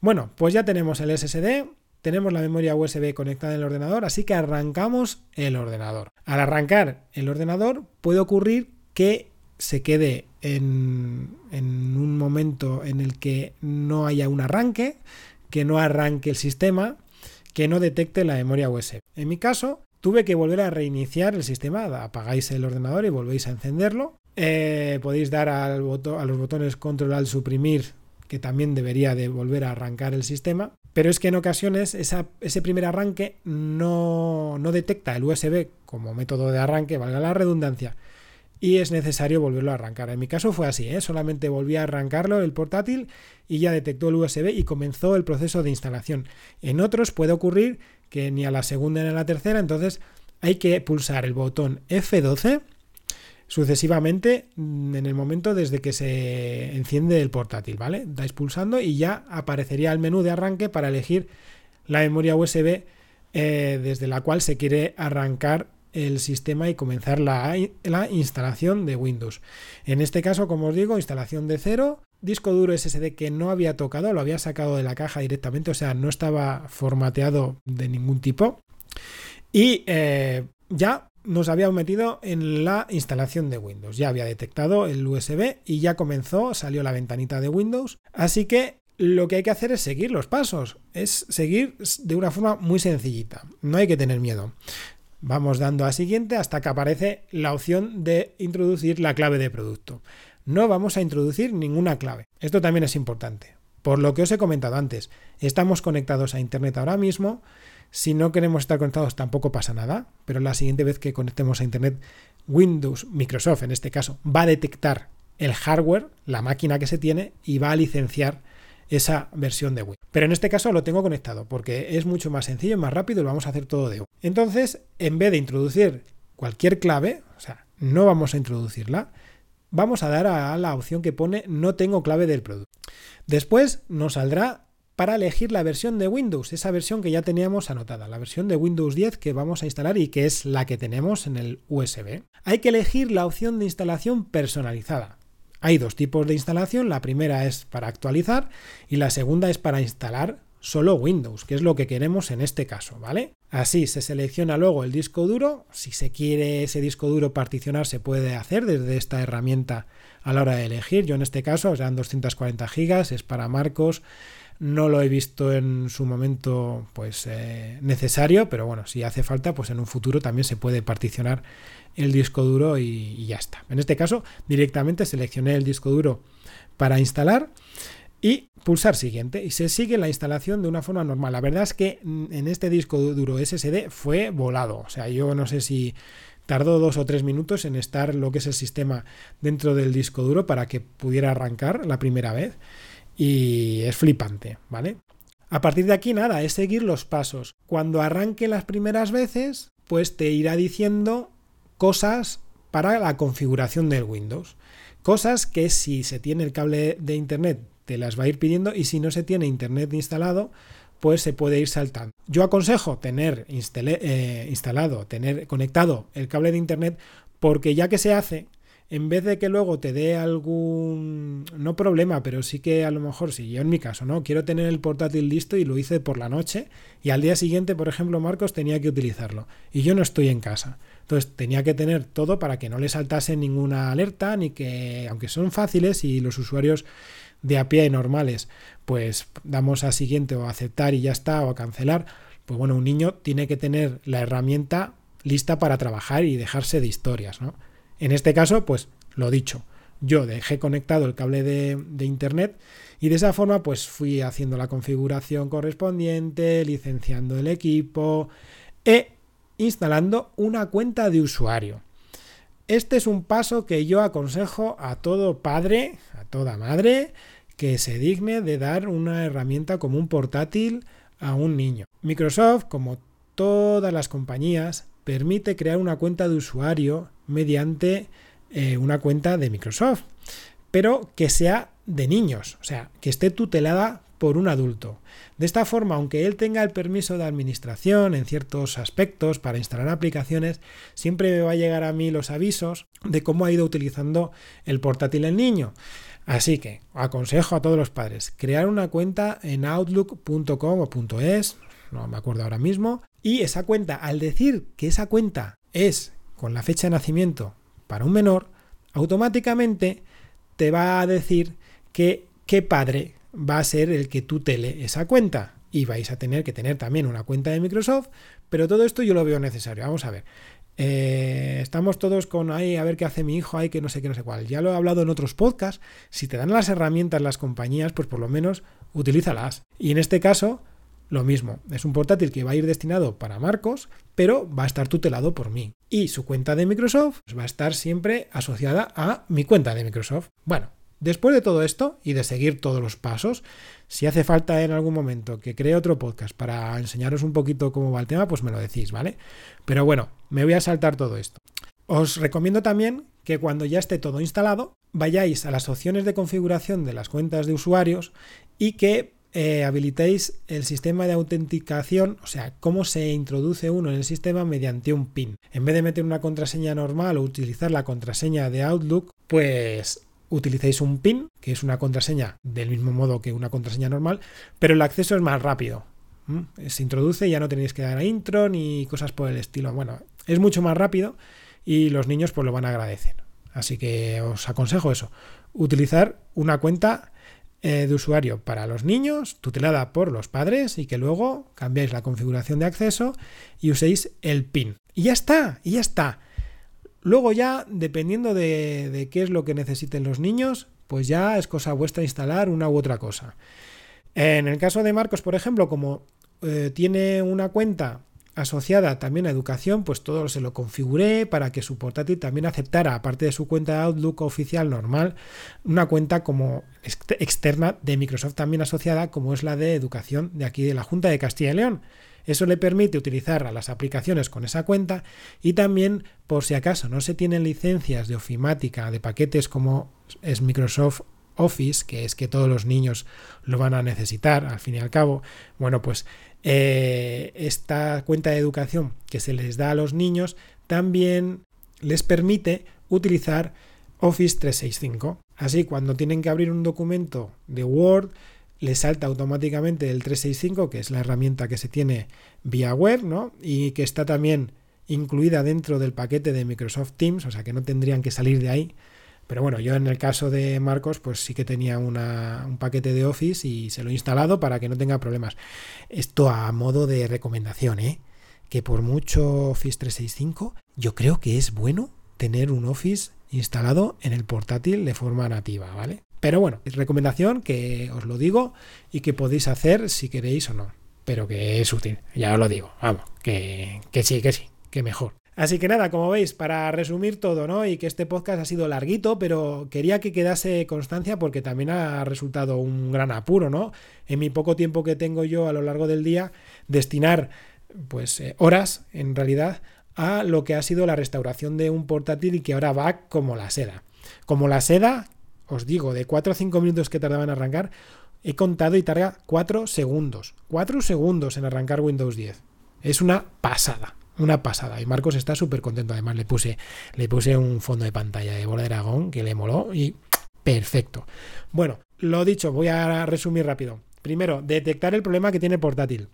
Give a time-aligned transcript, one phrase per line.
[0.00, 1.66] Bueno, pues ya tenemos el SSD,
[2.00, 6.08] tenemos la memoria USB conectada en el ordenador, así que arrancamos el ordenador.
[6.24, 13.52] Al arrancar el ordenador puede ocurrir que se quede en, un momento en el que
[13.60, 14.96] no haya un arranque,
[15.50, 16.96] que no arranque el sistema,
[17.52, 19.00] que no detecte la memoria USB.
[19.16, 23.46] En mi caso, tuve que volver a reiniciar el sistema, apagáis el ordenador y volvéis
[23.46, 24.16] a encenderlo.
[24.36, 27.92] Eh, podéis dar al a los botones control al suprimir,
[28.28, 30.72] que también debería de volver a arrancar el sistema.
[30.92, 36.50] Pero es que en ocasiones ese primer arranque no, no detecta el USB como método
[36.50, 37.96] de arranque, valga la redundancia,
[38.62, 40.08] y es necesario volverlo a arrancar.
[40.08, 41.00] En mi caso fue así, ¿eh?
[41.00, 43.08] solamente volví a arrancarlo el portátil
[43.48, 46.28] y ya detectó el USB y comenzó el proceso de instalación.
[46.62, 50.00] En otros puede ocurrir que ni a la segunda ni a la tercera, entonces
[50.40, 52.60] hay que pulsar el botón F12
[53.48, 58.04] sucesivamente mm, en el momento desde que se enciende el portátil, ¿vale?
[58.06, 61.26] Dais pulsando y ya aparecería el menú de arranque para elegir
[61.88, 62.84] la memoria USB
[63.32, 68.96] eh, desde la cual se quiere arrancar el sistema y comenzar la, la, instalación de
[68.96, 69.40] Windows.
[69.84, 73.76] En este caso, como os digo, instalación de cero, disco duro SSD que no había
[73.76, 78.20] tocado, lo había sacado de la caja directamente, o sea, no estaba formateado de ningún
[78.20, 78.60] tipo.
[79.52, 83.96] Y eh, ya nos había metido en la instalación de Windows.
[83.96, 87.98] Ya había detectado el USB y ya comenzó, salió la ventanita de Windows.
[88.12, 92.30] Así que lo que hay que hacer es seguir los pasos, es seguir de una
[92.30, 93.46] forma muy sencillita.
[93.60, 94.52] No hay que tener miedo.
[95.22, 100.02] Vamos dando a siguiente hasta que aparece la opción de introducir la clave de producto
[100.44, 102.26] no vamos a introducir ninguna clave.
[102.40, 103.54] Esto también es importante.
[103.82, 107.42] Por lo que os he comentado antes, estamos conectados a Internet ahora mismo.
[107.90, 111.64] Si no queremos estar conectados tampoco pasa nada, pero la siguiente vez que conectemos a
[111.64, 112.00] Internet,
[112.46, 115.08] Windows, Microsoft en este caso, va a detectar
[115.38, 118.40] el hardware, la máquina que se tiene, y va a licenciar
[118.88, 119.98] esa versión de Windows.
[120.10, 123.24] Pero en este caso lo tengo conectado porque es mucho más sencillo, más rápido y
[123.24, 124.06] lo vamos a hacer todo de uno.
[124.20, 126.04] Entonces, en vez de introducir
[126.36, 129.12] cualquier clave, o sea, no vamos a introducirla,
[129.70, 132.70] vamos a dar a la opción que pone no tengo clave del producto.
[133.26, 134.66] Después nos saldrá
[134.96, 138.56] para elegir la versión de Windows, esa versión que ya teníamos anotada, la versión de
[138.56, 142.22] Windows 10 que vamos a instalar y que es la que tenemos en el USB.
[142.44, 145.18] Hay que elegir la opción de instalación personalizada.
[145.62, 148.50] Hay dos tipos de instalación, la primera es para actualizar
[148.88, 152.66] y la segunda es para instalar solo Windows, que es lo que queremos en este
[152.66, 153.34] caso, ¿vale?
[153.48, 158.00] Así se selecciona luego el disco duro, si se quiere ese disco duro particionar se
[158.00, 159.86] puede hacer desde esta herramienta
[160.22, 164.02] a la hora de elegir, yo en este caso sean 240 gigas, es para Marcos,
[164.58, 169.54] no lo he visto en su momento pues eh, necesario, pero bueno, si hace falta
[169.54, 171.42] pues en un futuro también se puede particionar
[171.96, 173.64] el disco duro y, ya está.
[173.68, 176.20] En este caso directamente seleccioné el disco duro
[176.76, 177.50] para instalar
[178.20, 181.32] y pulsar siguiente y se sigue la instalación de una forma normal.
[181.32, 185.46] La verdad es que en este disco duro SSD fue volado, o sea, yo no
[185.46, 185.94] sé si
[186.46, 189.04] tardó dos o tres minutos en estar lo que es el sistema
[189.40, 192.58] dentro del disco duro para que pudiera arrancar la primera vez
[193.16, 194.96] y es flipante, ¿vale?
[195.50, 197.54] A partir de aquí nada, es seguir los pasos.
[197.66, 201.31] Cuando arranque las primeras veces, pues te irá diciendo
[201.82, 202.38] cosas
[202.70, 204.54] para la configuración del Windows.
[205.02, 208.72] Cosas que si se tiene el cable de internet te las va a ir pidiendo
[208.72, 210.52] y si no se tiene internet instalado,
[211.00, 212.12] pues se puede ir saltando.
[212.28, 216.98] Yo aconsejo tener eh, instalado, tener conectado el cable de internet
[217.40, 218.46] porque ya que se hace,
[218.88, 223.00] en vez de que luego te dé algún, no problema, pero sí que a lo
[223.00, 224.22] mejor, si yo en mi caso, ¿no?
[224.22, 226.68] Quiero tener el portátil listo y lo hice por la noche
[227.02, 230.38] y al día siguiente, por ejemplo, Marcos tenía que utilizarlo y yo no estoy en
[230.38, 230.78] casa.
[231.02, 235.28] Entonces tenía que tener todo para que no le saltase ninguna alerta ni que, aunque
[235.28, 236.84] son fáciles y los usuarios
[237.42, 238.48] de a pie normales,
[238.84, 242.06] pues damos a siguiente o aceptar y ya está, o a cancelar,
[242.46, 246.86] pues bueno, un niño tiene que tener la herramienta lista para trabajar y dejarse de
[246.86, 247.54] historias, ¿no?
[247.98, 249.62] En este caso, pues lo dicho,
[250.00, 252.58] yo dejé conectado el cable de, de, internet
[252.98, 258.28] y de esa forma pues fui haciendo la configuración correspondiente, licenciando el equipo
[258.84, 259.12] e
[259.64, 261.80] instalando una cuenta de usuario.
[262.68, 267.12] Este es un paso que yo aconsejo a todo padre, a toda madre,
[267.56, 270.84] que se digne de dar una herramienta como un portátil
[271.20, 271.84] a un niño.
[272.02, 272.98] Microsoft, como
[273.34, 278.08] todas las compañías, permite crear una cuenta de usuario mediante
[278.50, 280.02] eh, una cuenta de Microsoft,
[280.70, 285.00] pero que sea de niños, o sea, que esté tutelada por un adulto.
[285.36, 289.88] De esta forma, aunque él tenga el permiso de administración en ciertos aspectos para instalar
[289.88, 290.60] aplicaciones,
[290.94, 294.30] siempre me va a llegar a mí los avisos de cómo ha ido utilizando
[294.64, 295.74] el portátil el niño.
[296.24, 301.56] Así que aconsejo a todos los padres crear una cuenta en outlook.com o .es,
[301.90, 306.54] no me acuerdo ahora mismo, y esa cuenta, al decir que esa cuenta es con
[306.54, 307.56] la fecha de nacimiento
[307.88, 308.50] para un menor,
[308.92, 310.04] automáticamente
[310.54, 311.56] te va a decir
[311.90, 315.54] que qué padre va a ser el que tutele esa cuenta.
[315.70, 318.08] Y vais a tener que tener también una cuenta de Microsoft,
[318.50, 319.84] pero todo esto yo lo veo necesario.
[319.84, 320.24] Vamos a ver.
[320.76, 324.02] Eh, estamos todos con ahí a ver qué hace mi hijo, ahí que no sé
[324.02, 324.46] qué, no sé cuál.
[324.46, 325.80] Ya lo he hablado en otros podcasts.
[326.10, 329.62] Si te dan las herramientas las compañías, pues por lo menos utilízalas.
[329.78, 330.60] Y en este caso,
[331.08, 331.60] lo mismo.
[331.70, 335.34] Es un portátil que va a ir destinado para Marcos, pero va a estar tutelado
[335.34, 335.72] por mí.
[335.90, 340.28] Y su cuenta de Microsoft va a estar siempre asociada a mi cuenta de Microsoft.
[340.44, 340.70] Bueno,
[341.02, 343.42] Después de todo esto y de seguir todos los pasos,
[343.88, 347.90] si hace falta en algún momento que cree otro podcast para enseñaros un poquito cómo
[347.90, 349.18] va el tema, pues me lo decís, ¿vale?
[349.64, 351.40] Pero bueno, me voy a saltar todo esto.
[351.86, 356.84] Os recomiendo también que cuando ya esté todo instalado, vayáis a las opciones de configuración
[356.84, 358.12] de las cuentas de usuarios
[358.56, 363.96] y que eh, habilitéis el sistema de autenticación, o sea, cómo se introduce uno en
[363.96, 365.34] el sistema mediante un PIN.
[365.50, 370.80] En vez de meter una contraseña normal o utilizar la contraseña de Outlook, pues utilicéis
[370.80, 374.20] un PIN, que es una contraseña del mismo modo que una contraseña normal,
[374.58, 375.84] pero el acceso es más rápido.
[376.66, 379.72] Se introduce ya no tenéis que dar a intro ni cosas por el estilo.
[379.74, 381.16] Bueno, es mucho más rápido
[381.64, 383.16] y los niños pues lo van a agradecer.
[383.52, 385.10] Así que os aconsejo eso,
[385.52, 387.12] utilizar una cuenta
[387.60, 392.02] eh, de usuario para los niños, tutelada por los padres y que luego cambiáis la
[392.02, 393.12] configuración de acceso
[393.60, 394.78] y uséis el PIN.
[394.94, 396.20] Y ya está, y ya está.
[397.02, 401.72] Luego ya, dependiendo de, qué es lo que necesiten los niños, pues ya es cosa
[401.72, 403.36] vuestra instalar una u otra cosa.
[404.14, 406.06] En el caso de Marcos, por ejemplo, como
[406.42, 408.00] eh, tiene una cuenta
[408.34, 412.94] asociada también a educación, pues todo se lo configuré para que su portátil también aceptara,
[412.94, 415.16] aparte de su cuenta Outlook oficial normal,
[415.64, 416.64] una cuenta como
[417.18, 421.08] externa de Microsoft también asociada, como es la de educación de aquí de la Junta
[421.08, 421.82] de Castilla y León.
[422.26, 425.04] Eso le permite utilizar las aplicaciones con esa cuenta
[425.42, 429.90] y también, por si acaso no se tienen licencias de ofimática de paquetes como
[430.22, 431.02] es Microsoft
[431.36, 433.06] Office, que es que todos los niños
[433.44, 435.22] lo van a necesitar al fin y al cabo,
[435.58, 436.06] bueno, pues
[436.42, 441.42] eh, esta cuenta de educación que se les da a los niños también
[441.80, 443.54] les permite utilizar
[443.98, 445.18] Office 365.
[445.36, 448.10] Así, cuando tienen que abrir un documento de Word,
[448.62, 452.06] le salta automáticamente el 365, que es la herramienta que se tiene
[452.44, 453.32] vía web, ¿no?
[453.42, 454.52] Y que está también
[454.86, 458.50] incluida dentro del paquete de Microsoft Teams, o sea que no tendrían que salir de
[458.50, 458.74] ahí.
[459.26, 463.04] Pero bueno, yo en el caso de Marcos, pues sí que tenía un paquete de
[463.04, 465.36] Office y se lo he instalado para que no tenga problemas.
[465.88, 467.98] Esto a modo de recomendación, ¿eh?
[468.48, 474.12] Que por mucho Office 365, yo creo que es bueno tener un Office instalado en
[474.12, 476.04] el portátil de forma nativa, ¿vale?
[476.22, 478.54] Pero bueno, recomendación que os lo digo
[478.92, 480.70] y que podéis hacer si queréis o no.
[481.04, 482.70] Pero que es útil, ya os lo digo.
[482.80, 485.14] Vamos, que, que sí, que sí, que mejor.
[485.34, 487.66] Así que nada, como veis, para resumir todo, ¿no?
[487.66, 492.04] Y que este podcast ha sido larguito, pero quería que quedase constancia porque también ha
[492.04, 493.72] resultado un gran apuro, ¿no?
[494.06, 496.30] En mi poco tiempo que tengo yo a lo largo del día,
[496.68, 497.30] destinar
[497.88, 499.60] pues eh, horas en realidad
[499.96, 503.34] a lo que ha sido la restauración de un portátil y que ahora va como
[503.34, 503.82] la seda.
[504.24, 505.08] Como la seda
[505.52, 507.70] os digo, de 4 a 5 minutos que tardaban en arrancar,
[508.22, 510.34] he contado y tarda 4 segundos.
[510.48, 512.42] 4 segundos en arrancar Windows 10.
[512.82, 514.80] Es una pasada, una pasada.
[514.80, 515.92] Y Marcos está súper contento.
[515.92, 516.58] Además, le puse,
[516.94, 519.94] le puse un fondo de pantalla de bola de dragón que le moló y
[520.42, 521.06] perfecto.
[521.52, 523.80] Bueno, lo dicho, voy a resumir rápido.
[524.02, 526.08] Primero, detectar el problema que tiene portátil.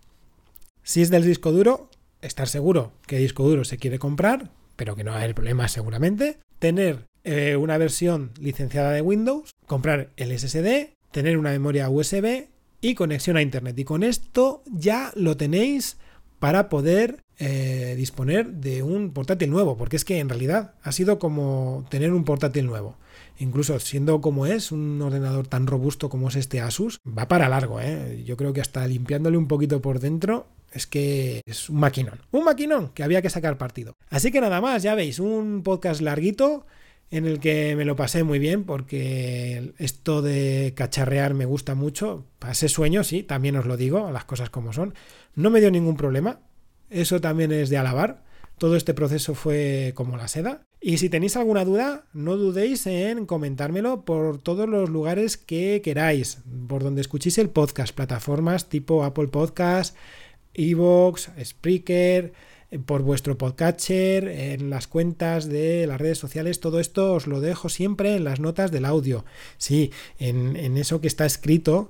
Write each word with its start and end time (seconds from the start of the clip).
Si 0.83 1.01
es 1.01 1.09
del 1.09 1.25
disco 1.25 1.51
duro, 1.51 1.89
estar 2.21 2.47
seguro 2.47 2.93
que 3.07 3.17
disco 3.17 3.43
duro 3.43 3.63
se 3.63 3.77
quiere 3.77 3.99
comprar, 3.99 4.51
pero 4.75 4.95
que 4.95 5.03
no 5.03 5.13
hay 5.13 5.33
problema 5.33 5.67
seguramente. 5.67 6.39
Tener 6.59 7.08
eh, 7.23 7.55
una 7.55 7.77
versión 7.77 8.31
licenciada 8.39 8.91
de 8.91 9.01
Windows, 9.01 9.55
comprar 9.65 10.09
el 10.17 10.37
SSD, 10.37 10.95
tener 11.11 11.37
una 11.37 11.51
memoria 11.51 11.89
USB 11.89 12.47
y 12.81 12.95
conexión 12.95 13.37
a 13.37 13.41
Internet. 13.41 13.77
Y 13.77 13.83
con 13.83 14.03
esto 14.03 14.63
ya 14.65 15.11
lo 15.15 15.37
tenéis 15.37 15.97
para 16.39 16.69
poder 16.69 17.23
eh, 17.37 17.95
disponer 17.97 18.47
de 18.47 18.83
un 18.83 19.11
portátil 19.11 19.49
nuevo, 19.49 19.77
porque 19.77 19.97
es 19.97 20.05
que 20.05 20.19
en 20.19 20.29
realidad 20.29 20.73
ha 20.81 20.91
sido 20.91 21.19
como 21.19 21.85
tener 21.89 22.13
un 22.13 22.23
portátil 22.23 22.65
nuevo. 22.65 22.97
Incluso 23.37 23.79
siendo 23.79 24.19
como 24.19 24.45
es 24.45 24.71
un 24.71 25.01
ordenador 25.01 25.47
tan 25.47 25.67
robusto 25.67 26.09
como 26.09 26.29
es 26.29 26.35
este 26.35 26.59
Asus, 26.59 26.99
va 27.05 27.27
para 27.27 27.47
largo. 27.49 27.79
¿eh? 27.79 28.23
Yo 28.25 28.35
creo 28.35 28.51
que 28.53 28.61
hasta 28.61 28.85
limpiándole 28.87 29.37
un 29.37 29.47
poquito 29.47 29.81
por 29.81 29.99
dentro 29.99 30.47
es 30.71 30.85
que 30.85 31.41
es 31.45 31.69
un 31.69 31.79
maquinón, 31.79 32.19
un 32.31 32.43
maquinón 32.43 32.89
que 32.89 33.03
había 33.03 33.21
que 33.21 33.29
sacar 33.29 33.57
partido. 33.57 33.95
Así 34.09 34.31
que 34.31 34.41
nada 34.41 34.61
más, 34.61 34.83
ya 34.83 34.95
veis, 34.95 35.19
un 35.19 35.63
podcast 35.63 36.01
larguito 36.01 36.65
en 37.11 37.25
el 37.25 37.39
que 37.39 37.75
me 37.75 37.85
lo 37.85 37.95
pasé 37.95 38.23
muy 38.23 38.39
bien 38.39 38.63
porque 38.63 39.73
esto 39.77 40.21
de 40.21 40.73
cacharrear 40.75 41.33
me 41.33 41.45
gusta 41.45 41.75
mucho. 41.75 42.25
Pasé 42.39 42.69
sueño, 42.69 43.03
sí, 43.03 43.23
también 43.23 43.55
os 43.55 43.65
lo 43.65 43.77
digo, 43.77 44.11
las 44.11 44.25
cosas 44.25 44.49
como 44.49 44.73
son. 44.73 44.93
No 45.35 45.49
me 45.49 45.59
dio 45.59 45.71
ningún 45.71 45.97
problema, 45.97 46.41
eso 46.89 47.19
también 47.19 47.51
es 47.51 47.69
de 47.69 47.77
alabar. 47.77 48.23
Todo 48.57 48.75
este 48.75 48.93
proceso 48.93 49.35
fue 49.35 49.93
como 49.95 50.17
la 50.17 50.27
seda. 50.27 50.63
Y 50.81 50.97
si 50.97 51.09
tenéis 51.09 51.37
alguna 51.37 51.65
duda, 51.65 52.05
no 52.13 52.35
dudéis 52.35 52.85
en 52.87 53.25
comentármelo 53.25 54.03
por 54.03 54.41
todos 54.41 54.67
los 54.67 54.89
lugares 54.89 55.37
que 55.37 55.81
queráis, 55.81 56.39
por 56.67 56.83
donde 56.83 57.01
escuchéis 57.01 57.37
el 57.37 57.49
podcast, 57.49 57.95
plataformas 57.95 58.69
tipo 58.69 59.03
Apple 59.03 59.27
Podcast, 59.27 59.95
Evox, 60.53 61.31
Spreaker, 61.43 62.33
por 62.85 63.01
vuestro 63.01 63.37
podcatcher, 63.37 64.27
en 64.27 64.69
las 64.69 64.87
cuentas 64.87 65.47
de 65.47 65.87
las 65.87 65.99
redes 65.99 66.17
sociales, 66.17 66.59
todo 66.59 66.79
esto 66.79 67.13
os 67.13 67.27
lo 67.27 67.41
dejo 67.41 67.69
siempre 67.69 68.15
en 68.15 68.23
las 68.23 68.39
notas 68.39 68.71
del 68.71 68.85
audio. 68.85 69.25
Sí, 69.57 69.91
en, 70.19 70.55
en 70.55 70.77
eso 70.77 71.01
que 71.01 71.07
está 71.07 71.25
escrito 71.25 71.89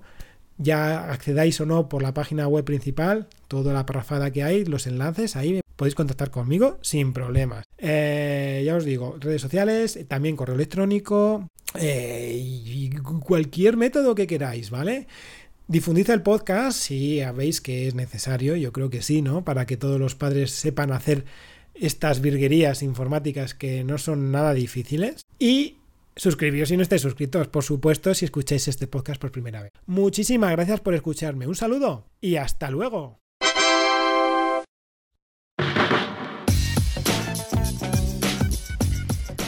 ya 0.59 1.09
accedáis 1.09 1.59
o 1.61 1.65
no 1.65 1.89
por 1.89 2.03
la 2.03 2.13
página 2.13 2.47
web 2.47 2.65
principal, 2.65 3.27
toda 3.47 3.73
la 3.73 3.85
parrafada 3.85 4.29
que 4.31 4.43
hay, 4.43 4.65
los 4.65 4.85
enlaces, 4.87 5.35
ahí 5.35 5.61
podéis 5.75 5.95
contactar 5.95 6.29
conmigo 6.29 6.77
sin 6.81 7.13
problemas. 7.13 7.63
Eh, 7.77 8.61
ya 8.65 8.75
os 8.75 8.83
digo, 8.83 9.15
redes 9.19 9.41
sociales, 9.41 9.97
también 10.09 10.35
correo 10.35 10.55
electrónico 10.55 11.47
eh, 11.79 12.37
y 12.37 12.89
cualquier 12.89 13.77
método 13.77 14.13
que 14.13 14.27
queráis, 14.27 14.69
¿vale? 14.69 15.07
Difundid 15.69 16.09
el 16.09 16.23
podcast 16.23 16.79
si 16.79 17.21
veis 17.35 17.61
que 17.61 17.87
es 17.87 17.93
necesario, 17.93 18.55
yo 18.55 18.73
creo 18.73 18.89
que 18.89 19.03
sí, 19.03 19.21
¿no? 19.21 19.43
Para 19.43 19.67
que 19.67 19.77
todos 19.77 19.99
los 19.99 20.15
padres 20.15 20.49
sepan 20.49 20.91
hacer 20.91 21.25
estas 21.75 22.21
virguerías 22.21 22.81
informáticas 22.81 23.53
que 23.53 23.83
no 23.83 23.99
son 23.99 24.31
nada 24.31 24.55
difíciles. 24.55 25.21
Y 25.37 25.75
Suscribíos 26.15 26.69
si 26.69 26.75
no 26.75 26.81
estáis 26.81 27.03
suscritos, 27.03 27.47
por 27.47 27.63
supuesto, 27.63 28.15
si 28.15 28.25
escucháis 28.25 28.67
este 28.67 28.87
podcast 28.87 29.21
por 29.21 29.31
primera 29.31 29.61
vez. 29.61 29.71
Muchísimas 29.85 30.51
gracias 30.51 30.81
por 30.81 30.95
escucharme. 30.95 31.45
Un 31.47 31.55
saludo 31.55 32.07
y 32.19 32.37
hasta 32.37 32.71
luego. 32.71 33.19